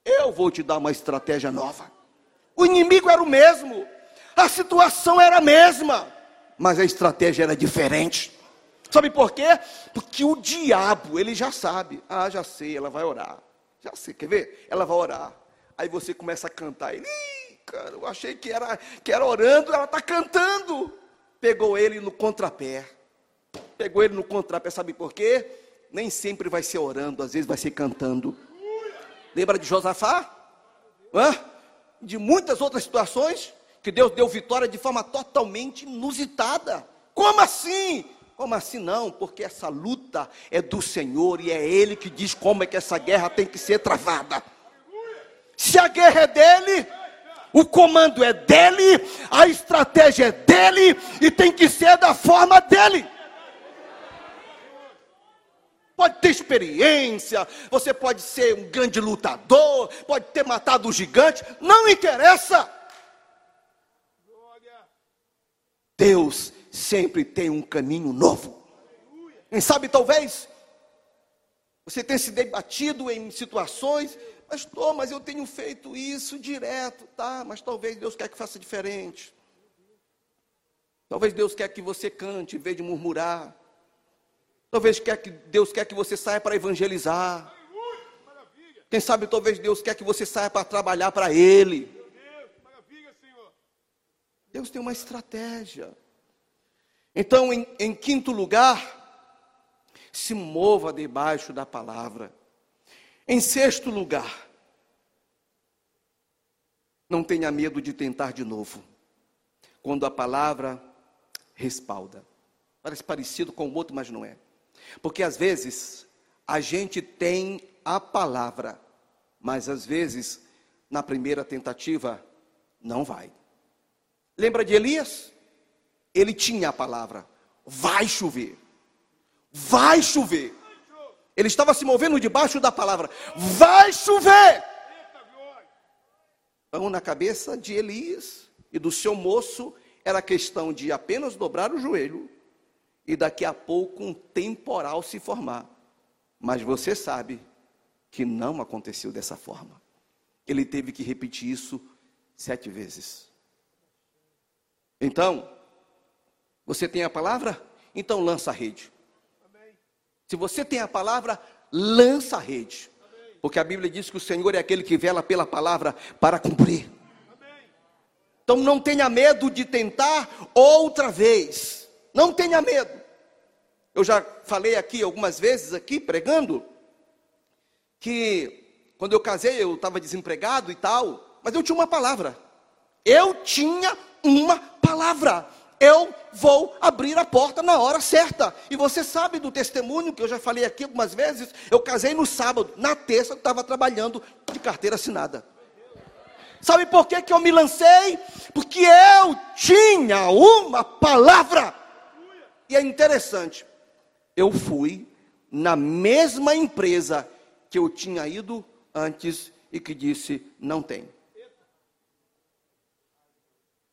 Eu 0.03 0.31
vou 0.31 0.51
te 0.51 0.61
dar 0.61 0.77
uma 0.77 0.91
estratégia 0.91 1.51
nova. 1.51 1.91
O 2.55 2.65
inimigo 2.65 3.09
era 3.09 3.21
o 3.21 3.25
mesmo. 3.25 3.87
A 4.35 4.47
situação 4.47 5.19
era 5.19 5.37
a 5.37 5.41
mesma. 5.41 6.07
Mas 6.57 6.79
a 6.79 6.85
estratégia 6.85 7.43
era 7.43 7.55
diferente. 7.55 8.31
Sabe 8.89 9.09
por 9.09 9.31
quê? 9.31 9.47
Porque 9.93 10.23
o 10.23 10.35
diabo, 10.35 11.19
ele 11.19 11.35
já 11.35 11.51
sabe. 11.51 12.03
Ah, 12.07 12.29
já 12.29 12.43
sei, 12.43 12.77
ela 12.77 12.89
vai 12.89 13.03
orar. 13.03 13.39
Já 13.81 13.91
sei, 13.93 14.13
quer 14.13 14.27
ver? 14.27 14.67
Ela 14.69 14.85
vai 14.85 14.97
orar. 14.97 15.33
Aí 15.77 15.89
você 15.89 16.13
começa 16.13 16.47
a 16.47 16.49
cantar. 16.49 16.93
Ele, 16.93 17.05
cara, 17.65 17.91
eu 17.91 18.05
achei 18.07 18.35
que 18.35 18.51
era, 18.51 18.77
que 19.03 19.11
era 19.11 19.25
orando, 19.25 19.73
ela 19.73 19.85
está 19.85 20.01
cantando. 20.01 20.93
Pegou 21.39 21.77
ele 21.77 21.99
no 21.99 22.11
contrapé. 22.11 22.85
Pegou 23.77 24.03
ele 24.03 24.13
no 24.13 24.23
contrapé, 24.23 24.69
sabe 24.69 24.93
por 24.93 25.13
quê? 25.13 25.45
Nem 25.91 26.09
sempre 26.09 26.49
vai 26.49 26.63
ser 26.63 26.77
orando, 26.77 27.21
às 27.23 27.33
vezes 27.33 27.47
vai 27.47 27.57
ser 27.57 27.71
cantando. 27.71 28.35
Lembra 29.35 29.59
de 29.59 29.67
Josafá? 29.67 30.33
Hã? 31.13 31.37
De 32.01 32.17
muitas 32.17 32.61
outras 32.61 32.83
situações 32.83 33.53
que 33.81 33.91
Deus 33.91 34.11
deu 34.11 34.27
vitória 34.27 34.67
de 34.67 34.77
forma 34.77 35.03
totalmente 35.03 35.83
inusitada. 35.83 36.87
Como 37.13 37.39
assim? 37.39 38.05
Como 38.35 38.53
assim 38.53 38.79
não? 38.79 39.09
Porque 39.09 39.43
essa 39.43 39.69
luta 39.69 40.29
é 40.51 40.61
do 40.61 40.81
Senhor 40.81 41.39
e 41.39 41.51
é 41.51 41.65
Ele 41.65 41.95
que 41.95 42.09
diz 42.09 42.33
como 42.33 42.63
é 42.63 42.65
que 42.65 42.75
essa 42.75 42.97
guerra 42.97 43.29
tem 43.29 43.45
que 43.45 43.57
ser 43.57 43.79
travada. 43.79 44.43
Se 45.55 45.79
a 45.79 45.87
guerra 45.87 46.21
é 46.21 46.27
dele, 46.27 46.87
o 47.53 47.65
comando 47.65 48.21
é 48.23 48.33
dele, 48.33 49.01
a 49.31 49.47
estratégia 49.47 50.25
é 50.25 50.31
dele 50.31 50.99
e 51.21 51.31
tem 51.31 51.51
que 51.51 51.69
ser 51.69 51.97
da 51.97 52.13
forma 52.13 52.59
dele. 52.59 53.07
Pode 55.95 56.19
ter 56.19 56.29
experiência, 56.29 57.47
você 57.71 57.93
pode 57.93 58.21
ser 58.21 58.53
um 58.53 58.69
grande 58.69 58.99
lutador, 58.99 59.87
pode 60.05 60.25
ter 60.33 60.45
matado 60.45 60.89
um 60.89 60.91
gigante, 60.91 61.41
não 61.61 61.87
interessa. 61.87 62.69
Deus 65.97 66.51
sempre 66.75 67.23
tem 67.23 67.49
um 67.49 67.61
caminho 67.61 68.11
novo. 68.11 68.61
Quem 69.49 69.61
sabe, 69.61 69.87
talvez, 69.87 70.47
você 71.85 72.03
tenha 72.03 72.19
se 72.19 72.31
debatido 72.31 73.09
em 73.09 73.31
situações, 73.31 74.17
pastor, 74.47 74.93
mas 74.93 75.11
eu 75.11 75.19
tenho 75.19 75.45
feito 75.45 75.95
isso 75.95 76.37
direto, 76.37 77.05
tá? 77.15 77.43
Mas 77.45 77.61
talvez 77.61 77.95
Deus 77.95 78.15
quer 78.15 78.27
que 78.27 78.37
faça 78.37 78.59
diferente. 78.59 79.33
Talvez 81.07 81.33
Deus 81.33 81.55
quer 81.55 81.67
que 81.69 81.81
você 81.81 82.09
cante 82.09 82.55
em 82.55 82.59
vez 82.59 82.75
de 82.75 82.83
murmurar. 82.83 83.55
Talvez 84.69 84.99
quer 84.99 85.17
que 85.17 85.29
Deus 85.29 85.71
quer 85.71 85.85
que 85.85 85.95
você 85.95 86.17
saia 86.17 86.41
para 86.41 86.55
evangelizar. 86.55 87.53
Quem 88.89 88.99
sabe 88.99 89.27
talvez 89.27 89.59
Deus 89.59 89.81
quer 89.81 89.95
que 89.95 90.03
você 90.03 90.25
saia 90.25 90.49
para 90.49 90.65
trabalhar 90.65 91.11
para 91.11 91.33
Ele. 91.33 91.91
Deus 94.51 94.69
tem 94.69 94.81
uma 94.81 94.91
estratégia. 94.91 95.95
Então, 97.15 97.53
em, 97.53 97.65
em 97.79 97.95
quinto 97.95 98.31
lugar, 98.31 98.95
se 100.11 100.33
mova 100.33 100.91
debaixo 100.91 101.53
da 101.53 101.65
palavra. 101.65 102.33
Em 103.27 103.39
sexto 103.39 103.89
lugar, 103.89 104.47
não 107.09 107.23
tenha 107.23 107.51
medo 107.51 107.81
de 107.81 107.93
tentar 107.93 108.33
de 108.33 108.43
novo, 108.43 108.83
quando 109.81 110.05
a 110.05 110.11
palavra 110.11 110.81
respalda. 111.53 112.23
Parece 112.81 113.03
parecido 113.03 113.51
com 113.51 113.67
o 113.69 113.73
outro, 113.73 113.95
mas 113.95 114.09
não 114.09 114.25
é. 114.25 114.37
Porque 115.01 115.23
às 115.23 115.37
vezes 115.37 116.05
a 116.47 116.59
gente 116.59 117.01
tem 117.01 117.61
a 117.83 117.99
palavra, 117.99 118.79
mas 119.39 119.69
às 119.69 119.85
vezes 119.85 120.41
na 120.89 121.01
primeira 121.01 121.43
tentativa 121.43 122.23
não 122.79 123.03
vai. 123.03 123.31
Lembra 124.37 124.63
de 124.63 124.73
Elias? 124.73 125.34
Ele 126.15 126.33
tinha 126.33 126.69
a 126.69 126.73
palavra: 126.73 127.27
vai 127.65 128.07
chover, 128.07 128.57
vai 129.51 130.01
chover. 130.01 130.55
Ele 131.35 131.49
estava 131.49 131.73
se 131.73 131.83
movendo 131.83 132.17
debaixo 132.19 132.61
da 132.61 132.71
palavra: 132.71 133.09
vai 133.35 133.91
chover. 133.91 134.63
Então, 136.69 136.89
na 136.89 137.01
cabeça 137.01 137.57
de 137.57 137.73
Elias 137.73 138.49
e 138.71 138.79
do 138.79 138.91
seu 138.91 139.13
moço, 139.13 139.73
era 140.03 140.21
questão 140.21 140.71
de 140.71 140.91
apenas 140.91 141.35
dobrar 141.35 141.73
o 141.73 141.79
joelho 141.79 142.29
e 143.07 143.15
daqui 143.15 143.45
a 143.45 143.53
pouco 143.53 144.03
um 144.03 144.13
temporal 144.13 145.03
se 145.03 145.19
formar. 145.19 145.69
Mas 146.39 146.61
você 146.61 146.95
sabe 146.95 147.41
que 148.09 148.23
não 148.25 148.61
aconteceu 148.61 149.11
dessa 149.11 149.35
forma. 149.35 149.81
Ele 150.47 150.63
teve 150.63 150.91
que 150.91 151.03
repetir 151.03 151.49
isso 151.49 151.81
sete 152.35 152.69
vezes. 152.69 153.31
Então, 154.99 155.49
você 156.65 156.87
tem 156.87 157.03
a 157.03 157.09
palavra? 157.09 157.61
Então 157.93 158.21
lança 158.21 158.51
a 158.51 158.53
rede. 158.53 158.91
Se 160.27 160.35
você 160.35 160.65
tem 160.65 160.79
a 160.79 160.87
palavra, 160.87 161.39
lança 161.71 162.37
a 162.37 162.39
rede. 162.39 162.89
Porque 163.41 163.59
a 163.59 163.63
Bíblia 163.63 163.89
diz 163.89 164.09
que 164.09 164.17
o 164.17 164.19
Senhor 164.19 164.55
é 164.55 164.57
aquele 164.57 164.83
que 164.83 164.97
vela 164.97 165.21
pela 165.21 165.45
palavra 165.45 165.95
para 166.19 166.39
cumprir. 166.39 166.89
Então 168.43 168.57
não 168.57 168.79
tenha 168.79 169.09
medo 169.09 169.49
de 169.49 169.65
tentar 169.65 170.49
outra 170.53 171.09
vez. 171.09 171.87
Não 172.13 172.33
tenha 172.33 172.61
medo. 172.61 173.01
Eu 173.93 174.03
já 174.03 174.21
falei 174.43 174.75
aqui 174.75 175.03
algumas 175.03 175.39
vezes 175.39 175.73
aqui 175.73 175.99
pregando 175.99 176.63
que 177.99 178.93
quando 178.97 179.13
eu 179.13 179.19
casei 179.19 179.61
eu 179.61 179.75
estava 179.75 179.99
desempregado 179.99 180.71
e 180.71 180.75
tal, 180.75 181.39
mas 181.43 181.53
eu 181.53 181.63
tinha 181.63 181.75
uma 181.75 181.87
palavra. 181.87 182.37
Eu 183.03 183.43
tinha 183.43 183.95
uma 184.23 184.57
palavra. 184.57 185.47
Eu 185.79 186.13
vou 186.31 186.75
abrir 186.79 187.17
a 187.17 187.25
porta 187.25 187.61
na 187.61 187.79
hora 187.79 187.99
certa. 187.99 188.55
E 188.69 188.75
você 188.75 189.03
sabe 189.03 189.39
do 189.39 189.51
testemunho 189.51 190.13
que 190.13 190.23
eu 190.23 190.27
já 190.27 190.39
falei 190.39 190.63
aqui 190.63 190.83
algumas 190.83 191.13
vezes. 191.13 191.49
Eu 191.69 191.79
casei 191.79 192.13
no 192.13 192.25
sábado, 192.25 192.73
na 192.77 192.95
terça 192.95 193.33
eu 193.33 193.37
estava 193.37 193.63
trabalhando 193.63 194.21
de 194.51 194.59
carteira 194.59 194.95
assinada. 194.95 195.45
Sabe 196.61 196.85
por 196.85 197.05
que, 197.05 197.21
que 197.21 197.31
eu 197.31 197.39
me 197.39 197.51
lancei? 197.51 198.17
Porque 198.53 198.79
eu 198.79 199.35
tinha 199.55 200.29
uma 200.29 200.83
palavra. 200.83 201.75
E 202.67 202.75
é 202.75 202.81
interessante, 202.81 203.65
eu 204.35 204.51
fui 204.51 205.07
na 205.51 205.75
mesma 205.75 206.55
empresa 206.55 207.29
que 207.69 207.77
eu 207.77 207.87
tinha 207.87 208.27
ido 208.27 208.65
antes 208.93 209.51
e 209.71 209.79
que 209.79 209.93
disse: 209.93 210.43
não 210.59 210.81
tem. 210.81 211.07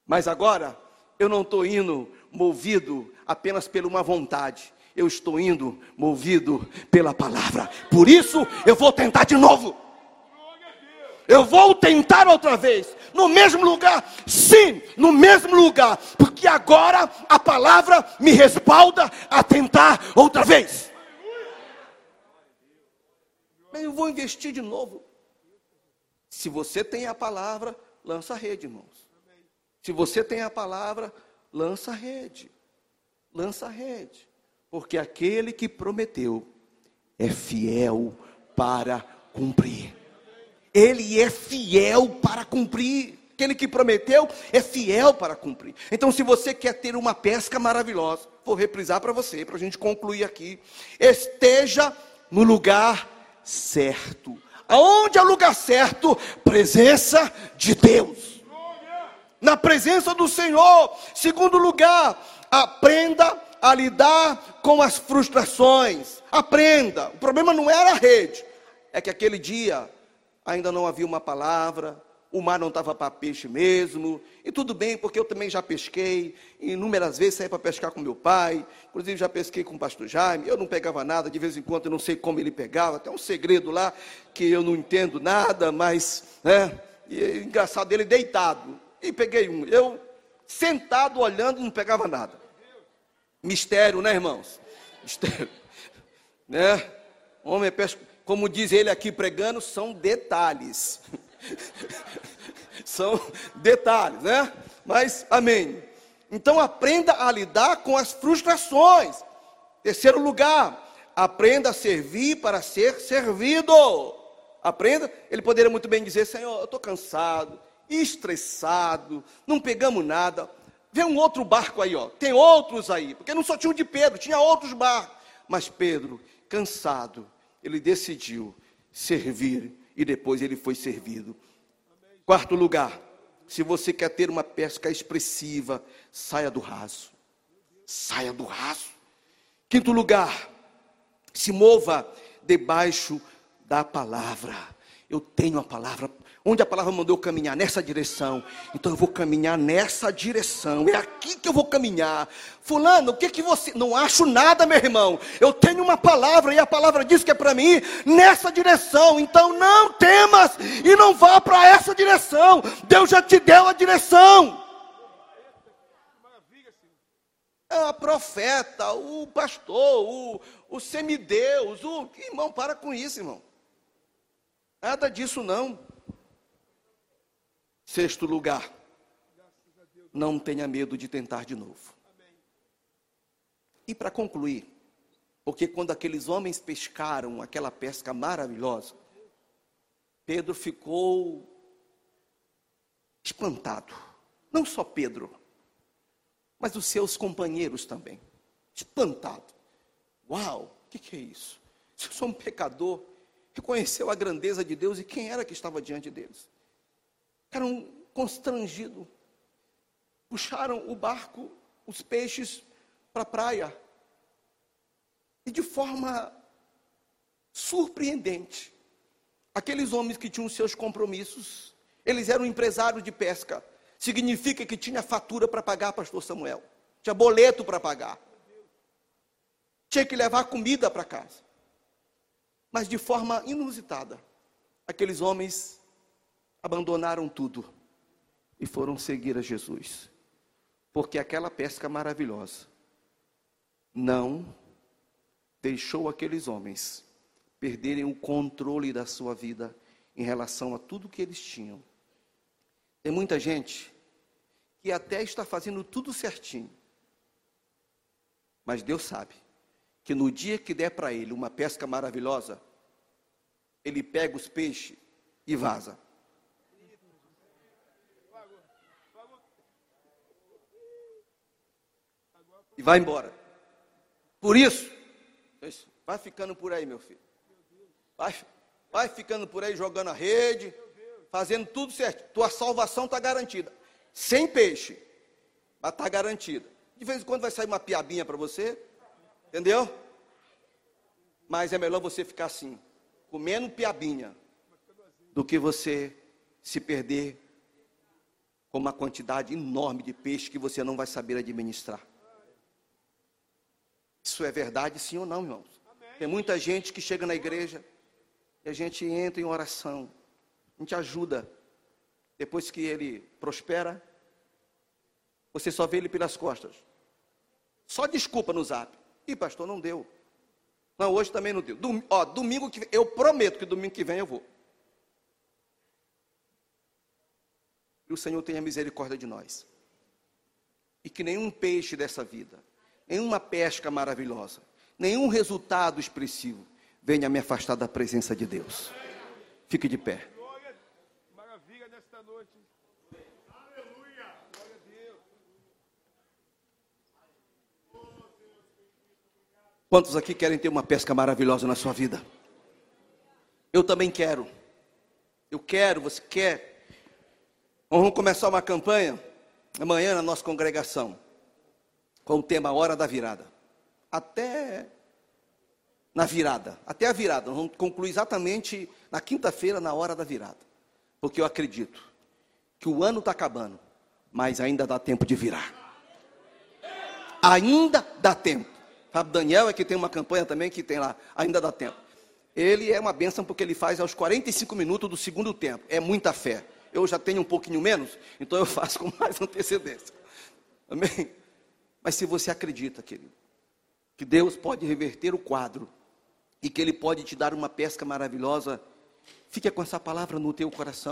Mas 0.06 0.26
agora, 0.26 0.76
eu 1.18 1.28
não 1.28 1.42
estou 1.42 1.64
indo 1.64 2.08
movido 2.30 3.12
apenas 3.26 3.68
por 3.68 3.86
uma 3.86 4.02
vontade, 4.02 4.72
eu 4.94 5.06
estou 5.06 5.38
indo 5.38 5.78
movido 5.96 6.68
pela 6.90 7.14
palavra. 7.14 7.68
Por 7.90 8.08
isso, 8.08 8.46
eu 8.66 8.74
vou 8.74 8.92
tentar 8.92 9.24
de 9.24 9.36
novo. 9.36 9.76
Eu 11.28 11.44
vou 11.44 11.74
tentar 11.74 12.26
outra 12.26 12.56
vez, 12.56 12.94
no 13.14 13.28
mesmo 13.28 13.64
lugar, 13.64 14.04
sim, 14.26 14.82
no 14.96 15.12
mesmo 15.12 15.54
lugar, 15.54 15.96
porque 16.18 16.46
agora 16.46 17.08
a 17.28 17.38
palavra 17.38 18.04
me 18.18 18.32
respalda 18.32 19.10
a 19.30 19.42
tentar 19.42 20.00
outra 20.16 20.44
vez. 20.44 20.90
Eu 23.72 23.92
vou 23.92 24.08
investir 24.08 24.52
de 24.52 24.60
novo. 24.60 25.02
Se 26.28 26.48
você 26.48 26.82
tem 26.82 27.06
a 27.06 27.14
palavra, 27.14 27.74
lança 28.04 28.34
a 28.34 28.36
rede, 28.36 28.66
irmãos. 28.66 29.11
Se 29.82 29.90
você 29.90 30.22
tem 30.22 30.42
a 30.42 30.50
palavra, 30.50 31.12
lança 31.52 31.90
a 31.90 31.94
rede. 31.94 32.50
Lança 33.34 33.66
a 33.66 33.68
rede. 33.68 34.28
Porque 34.70 34.96
aquele 34.96 35.52
que 35.52 35.68
prometeu 35.68 36.46
é 37.18 37.28
fiel 37.28 38.14
para 38.54 39.00
cumprir. 39.32 39.94
Ele 40.72 41.20
é 41.20 41.28
fiel 41.28 42.08
para 42.08 42.44
cumprir. 42.44 43.18
Aquele 43.32 43.56
que 43.56 43.66
prometeu 43.66 44.28
é 44.52 44.62
fiel 44.62 45.12
para 45.12 45.34
cumprir. 45.34 45.74
Então, 45.90 46.12
se 46.12 46.22
você 46.22 46.54
quer 46.54 46.74
ter 46.74 46.94
uma 46.94 47.12
pesca 47.12 47.58
maravilhosa, 47.58 48.28
vou 48.44 48.54
reprisar 48.54 49.00
para 49.00 49.12
você, 49.12 49.44
para 49.44 49.56
a 49.56 49.58
gente 49.58 49.76
concluir 49.76 50.22
aqui. 50.22 50.60
Esteja 51.00 51.94
no 52.30 52.44
lugar 52.44 53.08
certo. 53.42 54.40
Aonde 54.68 55.18
é 55.18 55.22
o 55.22 55.26
lugar 55.26 55.56
certo? 55.56 56.16
Presença 56.44 57.32
de 57.56 57.74
Deus 57.74 58.31
na 59.42 59.56
presença 59.56 60.14
do 60.14 60.28
Senhor. 60.28 60.96
Segundo 61.14 61.58
lugar, 61.58 62.16
aprenda 62.50 63.36
a 63.60 63.74
lidar 63.74 64.60
com 64.62 64.80
as 64.80 64.96
frustrações. 64.96 66.22
Aprenda. 66.30 67.08
O 67.08 67.18
problema 67.18 67.52
não 67.52 67.68
era 67.68 67.90
a 67.90 67.94
rede, 67.94 68.44
é 68.92 69.00
que 69.00 69.10
aquele 69.10 69.38
dia 69.38 69.90
ainda 70.46 70.72
não 70.72 70.86
havia 70.86 71.04
uma 71.04 71.20
palavra, 71.20 72.02
o 72.32 72.40
mar 72.40 72.58
não 72.58 72.68
estava 72.68 72.94
para 72.94 73.10
peixe 73.10 73.46
mesmo, 73.46 74.20
e 74.42 74.50
tudo 74.50 74.72
bem, 74.72 74.96
porque 74.96 75.18
eu 75.18 75.24
também 75.24 75.50
já 75.50 75.62
pesquei, 75.62 76.34
inúmeras 76.58 77.18
vezes 77.18 77.34
saí 77.34 77.48
para 77.48 77.58
pescar 77.58 77.90
com 77.90 78.00
meu 78.00 78.14
pai, 78.14 78.64
inclusive 78.88 79.18
já 79.18 79.28
pesquei 79.28 79.62
com 79.62 79.74
o 79.74 79.78
pastor 79.78 80.08
Jaime, 80.08 80.48
eu 80.48 80.56
não 80.56 80.66
pegava 80.66 81.04
nada, 81.04 81.30
de 81.30 81.38
vez 81.38 81.56
em 81.56 81.62
quando 81.62 81.86
eu 81.86 81.90
não 81.90 81.98
sei 81.98 82.16
como 82.16 82.40
ele 82.40 82.50
pegava, 82.50 82.98
tem 82.98 83.12
um 83.12 83.18
segredo 83.18 83.70
lá 83.70 83.92
que 84.32 84.50
eu 84.50 84.62
não 84.62 84.74
entendo 84.74 85.20
nada, 85.20 85.70
mas, 85.70 86.24
né, 86.42 86.80
e, 87.06 87.22
é 87.22 87.36
engraçado, 87.36 87.92
ele 87.92 88.04
deitado, 88.04 88.80
e 89.02 89.12
peguei 89.12 89.48
um. 89.48 89.64
Eu, 89.66 90.00
sentado, 90.46 91.20
olhando, 91.20 91.60
não 91.60 91.70
pegava 91.70 92.06
nada. 92.06 92.40
Mistério, 93.42 94.00
né, 94.00 94.14
irmãos? 94.14 94.60
Mistério. 95.02 95.48
Né? 96.48 96.90
Homem, 97.42 97.68
é 97.68 97.88
como 98.24 98.48
diz 98.48 98.70
ele 98.70 98.88
aqui 98.88 99.10
pregando, 99.10 99.60
são 99.60 99.92
detalhes. 99.92 101.00
são 102.84 103.20
detalhes, 103.56 104.22
né? 104.22 104.52
Mas, 104.84 105.26
amém. 105.28 105.82
Então, 106.30 106.60
aprenda 106.60 107.26
a 107.26 107.32
lidar 107.32 107.76
com 107.78 107.96
as 107.96 108.12
frustrações. 108.12 109.22
Terceiro 109.82 110.20
lugar, 110.20 110.94
aprenda 111.16 111.70
a 111.70 111.74
servir 111.74 112.36
para 112.36 112.62
ser 112.62 113.00
servido. 113.00 113.74
Aprenda. 114.62 115.12
Ele 115.30 115.42
poderia 115.42 115.70
muito 115.70 115.88
bem 115.88 116.04
dizer: 116.04 116.24
Senhor, 116.24 116.60
eu 116.60 116.64
estou 116.64 116.78
cansado, 116.78 117.60
estressado, 117.96 119.22
não 119.46 119.60
pegamos 119.60 120.04
nada. 120.04 120.50
vê 120.92 121.04
um 121.04 121.16
outro 121.16 121.44
barco 121.44 121.80
aí, 121.80 121.94
ó. 121.94 122.08
Tem 122.08 122.32
outros 122.32 122.90
aí, 122.90 123.14
porque 123.14 123.34
não 123.34 123.42
só 123.42 123.56
tinha 123.56 123.70
o 123.70 123.74
de 123.74 123.84
Pedro, 123.84 124.18
tinha 124.18 124.38
outros 124.38 124.72
barcos. 124.72 125.16
Mas 125.48 125.68
Pedro, 125.68 126.20
cansado, 126.48 127.26
ele 127.62 127.80
decidiu 127.80 128.54
servir 128.90 129.72
e 129.96 130.04
depois 130.04 130.42
ele 130.42 130.56
foi 130.56 130.74
servido. 130.74 131.36
Quarto 132.24 132.54
lugar, 132.54 133.00
se 133.46 133.62
você 133.62 133.92
quer 133.92 134.08
ter 134.10 134.30
uma 134.30 134.44
pesca 134.44 134.90
expressiva, 134.90 135.82
saia 136.10 136.50
do 136.50 136.60
raso. 136.60 137.10
Saia 137.86 138.32
do 138.32 138.44
raso. 138.44 138.90
Quinto 139.68 139.92
lugar, 139.92 140.50
se 141.32 141.52
mova 141.52 142.10
debaixo 142.42 143.20
da 143.66 143.82
palavra. 143.84 144.56
Eu 145.12 145.20
tenho 145.20 145.60
a 145.60 145.62
palavra 145.62 146.10
Onde 146.44 146.60
a 146.60 146.66
palavra 146.66 146.90
mandou 146.90 147.14
eu 147.14 147.20
caminhar 147.20 147.56
nessa 147.56 147.80
direção, 147.80 148.42
então 148.74 148.90
eu 148.90 148.96
vou 148.96 149.06
caminhar 149.06 149.56
nessa 149.56 150.12
direção. 150.12 150.88
É 150.88 150.96
aqui 150.96 151.36
que 151.36 151.48
eu 151.48 151.52
vou 151.52 151.64
caminhar. 151.64 152.28
Fulano, 152.60 153.12
o 153.12 153.16
que 153.16 153.30
que 153.30 153.42
você? 153.42 153.72
Não 153.76 153.94
acho 153.94 154.26
nada, 154.26 154.66
meu 154.66 154.76
irmão. 154.76 155.20
Eu 155.40 155.52
tenho 155.52 155.84
uma 155.84 155.96
palavra 155.96 156.52
e 156.52 156.58
a 156.58 156.66
palavra 156.66 157.04
diz 157.04 157.22
que 157.22 157.30
é 157.30 157.34
para 157.34 157.54
mim 157.54 157.80
nessa 158.04 158.50
direção. 158.50 159.20
Então 159.20 159.56
não 159.56 159.92
temas 159.92 160.56
e 160.84 160.96
não 160.96 161.14
vá 161.14 161.40
para 161.40 161.64
essa 161.68 161.94
direção. 161.94 162.60
Deus 162.88 163.08
já 163.08 163.22
te 163.22 163.38
deu 163.38 163.68
a 163.68 163.72
direção. 163.72 164.60
É 167.70 167.84
a 167.84 167.92
profeta, 167.92 168.92
o 168.92 169.28
pastor, 169.28 170.04
o, 170.08 170.40
o 170.68 170.80
semideus, 170.80 171.84
o 171.84 172.10
irmão, 172.18 172.50
para 172.50 172.74
com 172.74 172.92
isso, 172.92 173.20
irmão. 173.20 173.40
Nada 174.82 175.08
disso 175.08 175.44
não. 175.44 175.78
Sexto 177.84 178.26
lugar, 178.26 178.68
não 180.12 180.40
tenha 180.40 180.66
medo 180.66 180.98
de 180.98 181.06
tentar 181.06 181.44
de 181.44 181.54
novo. 181.54 181.94
E 183.86 183.94
para 183.94 184.10
concluir, 184.10 184.66
porque 185.44 185.68
quando 185.68 185.92
aqueles 185.92 186.28
homens 186.28 186.58
pescaram 186.58 187.40
aquela 187.40 187.70
pesca 187.70 188.12
maravilhosa, 188.12 188.94
Pedro 190.26 190.54
ficou 190.54 191.48
espantado. 193.22 193.94
Não 194.50 194.64
só 194.64 194.82
Pedro, 194.82 195.38
mas 196.58 196.74
os 196.74 196.86
seus 196.86 197.16
companheiros 197.16 197.84
também. 197.84 198.20
Espantado. 198.74 199.54
Uau, 200.28 200.76
o 200.86 200.90
que, 200.90 200.98
que 200.98 201.16
é 201.16 201.20
isso? 201.20 201.60
Se 201.96 202.08
eu 202.08 202.12
sou 202.12 202.28
um 202.28 202.32
pecador, 202.32 203.11
reconheceu 203.54 204.10
a 204.10 204.14
grandeza 204.14 204.64
de 204.64 204.74
Deus 204.74 204.98
e 204.98 205.04
quem 205.04 205.30
era 205.30 205.44
que 205.44 205.52
estava 205.52 205.80
diante 205.80 206.10
deles 206.10 206.48
ficaram 207.52 207.86
constrangidos. 208.14 209.06
Puxaram 210.26 210.90
o 210.90 210.96
barco, 210.96 211.52
os 211.86 212.00
peixes, 212.00 212.62
para 213.12 213.22
a 213.22 213.26
praia. 213.26 213.76
E 215.44 215.50
de 215.50 215.62
forma 215.62 216.34
surpreendente, 217.52 218.72
aqueles 219.54 219.92
homens 219.92 220.16
que 220.16 220.30
tinham 220.30 220.48
seus 220.48 220.74
compromissos, 220.74 221.74
eles 222.06 222.30
eram 222.30 222.46
empresários 222.46 223.02
de 223.02 223.12
pesca. 223.12 223.62
Significa 223.98 224.64
que 224.64 224.78
tinha 224.78 225.02
fatura 225.02 225.46
para 225.46 225.62
pagar, 225.62 225.92
pastor 225.92 226.22
Samuel. 226.22 226.62
Tinha 227.02 227.12
boleto 227.12 227.62
para 227.62 227.78
pagar. 227.78 228.18
Tinha 229.90 230.06
que 230.06 230.16
levar 230.16 230.44
comida 230.44 230.90
para 230.90 231.04
casa. 231.04 231.41
Mas 232.72 232.88
de 232.88 232.96
forma 232.96 233.42
inusitada, 233.44 234.18
aqueles 234.86 235.20
homens 235.20 235.78
abandonaram 236.62 237.28
tudo 237.28 237.72
e 238.58 238.64
foram 238.64 238.96
seguir 238.96 239.36
a 239.36 239.42
Jesus. 239.42 240.10
Porque 240.90 241.18
aquela 241.18 241.50
pesca 241.50 241.86
maravilhosa 241.86 242.66
não 243.94 244.54
deixou 245.60 246.08
aqueles 246.08 246.48
homens 246.48 247.04
perderem 247.60 248.04
o 248.04 248.14
controle 248.14 248.90
da 248.90 249.04
sua 249.04 249.34
vida 249.34 249.76
em 250.16 250.24
relação 250.24 250.74
a 250.74 250.78
tudo 250.78 251.08
que 251.10 251.20
eles 251.20 251.40
tinham. 251.40 251.82
Tem 253.02 253.12
muita 253.12 253.38
gente 253.38 253.92
que 254.80 254.90
até 254.90 255.22
está 255.22 255.44
fazendo 255.44 255.84
tudo 255.84 256.12
certinho. 256.12 256.70
Mas 258.64 258.82
Deus 258.82 259.02
sabe 259.02 259.41
que 260.04 260.14
no 260.14 260.30
dia 260.30 260.58
que 260.58 260.74
der 260.74 260.90
para 260.90 261.12
ele 261.12 261.32
uma 261.32 261.50
pesca 261.50 261.86
maravilhosa, 261.86 262.60
ele 263.84 264.02
pega 264.02 264.36
os 264.36 264.48
peixes 264.48 264.96
e 265.46 265.56
vaza. 265.56 265.98
e 272.76 272.82
vai 272.82 272.98
embora. 272.98 273.32
Por 274.40 274.56
isso, 274.56 274.90
vai 276.04 276.18
ficando 276.18 276.54
por 276.54 276.72
aí, 276.72 276.84
meu 276.84 276.98
filho. 276.98 277.20
Vai, 278.16 278.34
vai 278.90 279.08
ficando 279.08 279.46
por 279.46 279.62
aí 279.62 279.76
jogando 279.76 280.08
a 280.08 280.12
rede, 280.12 280.74
fazendo 281.30 281.66
tudo 281.66 281.92
certo. 281.92 282.32
Tua 282.32 282.50
salvação 282.50 283.04
está 283.04 283.20
garantida. 283.20 283.72
Sem 284.12 284.46
peixe, 284.46 285.00
mas 285.80 285.92
está 285.92 286.08
garantida. 286.08 286.68
De 286.96 287.04
vez 287.04 287.22
em 287.22 287.24
quando 287.24 287.42
vai 287.42 287.50
sair 287.50 287.66
uma 287.66 287.80
piabinha 287.80 288.24
para 288.24 288.36
você, 288.36 288.78
entendeu? 289.52 289.86
Mas 291.46 291.74
é 291.74 291.78
melhor 291.78 292.00
você 292.00 292.24
ficar 292.24 292.46
assim, 292.46 292.80
comendo 293.30 293.68
piabinha, 293.68 294.34
do 295.34 295.44
que 295.44 295.58
você 295.58 296.16
se 296.62 296.80
perder 296.80 297.38
com 298.70 298.78
uma 298.78 298.92
quantidade 298.92 299.52
enorme 299.52 300.02
de 300.02 300.14
peixe 300.14 300.50
que 300.50 300.58
você 300.58 300.82
não 300.82 300.96
vai 300.96 301.06
saber 301.06 301.36
administrar. 301.36 302.00
Isso 304.24 304.42
é 304.44 304.50
verdade, 304.50 304.98
sim 304.98 305.18
ou 305.18 305.26
não, 305.26 305.42
irmãos? 305.42 305.82
Tem 306.18 306.26
muita 306.26 306.58
gente 306.58 306.92
que 306.92 307.00
chega 307.00 307.26
na 307.26 307.34
igreja 307.34 307.84
e 308.64 308.70
a 308.70 308.72
gente 308.72 309.04
entra 309.04 309.40
em 309.40 309.44
oração, 309.44 310.10
a 310.78 310.82
gente 310.82 310.94
ajuda. 310.94 311.50
Depois 312.38 312.70
que 312.70 312.80
ele 312.80 313.20
prospera, 313.40 314.02
você 315.52 315.70
só 315.70 315.86
vê 315.86 315.98
ele 315.98 316.08
pelas 316.08 316.36
costas. 316.36 316.74
Só 317.86 318.06
desculpa 318.06 318.52
no 318.54 318.64
zap. 318.64 319.01
Ih, 319.26 319.36
pastor, 319.36 319.66
não 319.66 319.80
deu. 319.80 320.06
Não, 320.98 321.12
hoje 321.12 321.30
também 321.32 321.52
não 321.52 321.60
deu. 321.60 321.76
Dom, 321.76 322.02
ó, 322.08 322.24
domingo 322.24 322.70
que 322.70 322.88
eu 322.92 323.06
prometo 323.06 323.58
que 323.58 323.66
domingo 323.66 323.94
que 323.94 324.04
vem 324.04 324.18
eu 324.18 324.26
vou. 324.26 324.44
E 328.08 328.12
o 328.12 328.16
Senhor 328.16 328.42
tenha 328.42 328.60
misericórdia 328.60 329.16
de 329.16 329.26
nós. 329.26 329.66
E 331.04 331.10
que 331.10 331.24
nenhum 331.24 331.50
peixe 331.50 331.96
dessa 331.96 332.22
vida 332.22 332.62
nenhuma 333.12 333.38
pesca 333.38 333.90
maravilhosa, 333.90 334.62
nenhum 334.98 335.28
resultado 335.28 336.00
expressivo 336.00 336.66
venha 337.02 337.28
me 337.28 337.38
afastar 337.38 337.74
da 337.74 337.86
presença 337.86 338.34
de 338.34 338.46
Deus. 338.46 338.90
Fique 339.68 339.86
de 339.86 339.98
pé. 339.98 340.28
Maravilha 341.36 341.88
nesta 341.88 342.22
noite. 342.22 342.50
Aleluia. 343.50 344.34
Glória 344.52 344.76
a 344.76 344.88
Deus. 344.88 345.18
Quantos 349.92 350.16
aqui 350.16 350.32
querem 350.32 350.56
ter 350.56 350.70
uma 350.70 350.82
pesca 350.82 351.14
maravilhosa 351.14 351.66
na 351.66 351.74
sua 351.74 351.92
vida? 351.92 352.24
Eu 353.70 353.84
também 353.84 354.10
quero. 354.10 354.46
Eu 355.50 355.58
quero, 355.58 356.00
você 356.00 356.18
quer. 356.18 356.86
Vamos 357.90 358.12
começar 358.12 358.48
uma 358.48 358.62
campanha 358.62 359.22
amanhã 359.78 360.14
na 360.14 360.22
nossa 360.22 360.42
congregação 360.42 361.18
com 362.24 362.38
o 362.38 362.42
tema 362.42 362.72
Hora 362.72 362.96
da 362.96 363.06
Virada. 363.06 363.44
Até 364.10 364.86
na 366.14 366.24
virada, 366.24 366.78
até 366.86 367.06
a 367.06 367.12
virada. 367.12 367.50
Vamos 367.50 367.72
concluir 367.76 368.08
exatamente 368.08 368.88
na 369.10 369.20
quinta-feira, 369.20 369.78
na 369.78 369.92
hora 369.92 370.16
da 370.16 370.24
virada. 370.24 370.56
Porque 371.20 371.38
eu 371.38 371.44
acredito 371.44 372.02
que 372.78 372.88
o 372.88 373.04
ano 373.04 373.18
está 373.18 373.32
acabando, 373.32 373.78
mas 374.32 374.58
ainda 374.58 374.86
dá 374.86 374.98
tempo 374.98 375.26
de 375.26 375.34
virar. 375.34 375.70
Ainda 377.42 378.06
dá 378.22 378.34
tempo. 378.34 378.71
Fábio 379.12 379.30
Daniel 379.30 379.68
é 379.68 379.72
que 379.74 379.84
tem 379.84 379.96
uma 379.96 380.08
campanha 380.08 380.46
também 380.46 380.70
que 380.70 380.82
tem 380.82 380.98
lá, 380.98 381.14
ainda 381.36 381.60
dá 381.60 381.70
tempo. 381.70 381.96
Ele 382.56 382.90
é 382.90 382.98
uma 382.98 383.12
bênção 383.12 383.44
porque 383.44 383.62
ele 383.62 383.74
faz 383.74 384.00
aos 384.00 384.14
45 384.14 384.74
minutos 384.74 385.08
do 385.08 385.16
segundo 385.16 385.52
tempo. 385.52 385.84
É 385.88 386.00
muita 386.00 386.32
fé. 386.32 386.64
Eu 386.92 387.06
já 387.06 387.18
tenho 387.18 387.42
um 387.42 387.44
pouquinho 387.44 387.80
menos, 387.80 388.18
então 388.40 388.58
eu 388.58 388.64
faço 388.66 388.98
com 388.98 389.12
mais 389.18 389.40
antecedência. 389.40 390.14
Amém? 390.88 391.30
Mas 392.02 392.14
se 392.14 392.24
você 392.24 392.50
acredita, 392.50 393.02
querido, 393.02 393.32
que 394.16 394.24
Deus 394.24 394.56
pode 394.56 394.86
reverter 394.86 395.34
o 395.34 395.38
quadro 395.38 395.88
e 396.62 396.70
que 396.70 396.80
Ele 396.80 396.92
pode 396.92 397.22
te 397.22 397.36
dar 397.36 397.52
uma 397.52 397.68
pesca 397.68 398.04
maravilhosa, 398.04 398.80
fique 399.48 399.70
com 399.70 399.82
essa 399.82 400.00
palavra 400.00 400.38
no 400.38 400.52
teu 400.54 400.70
coração. 400.70 401.10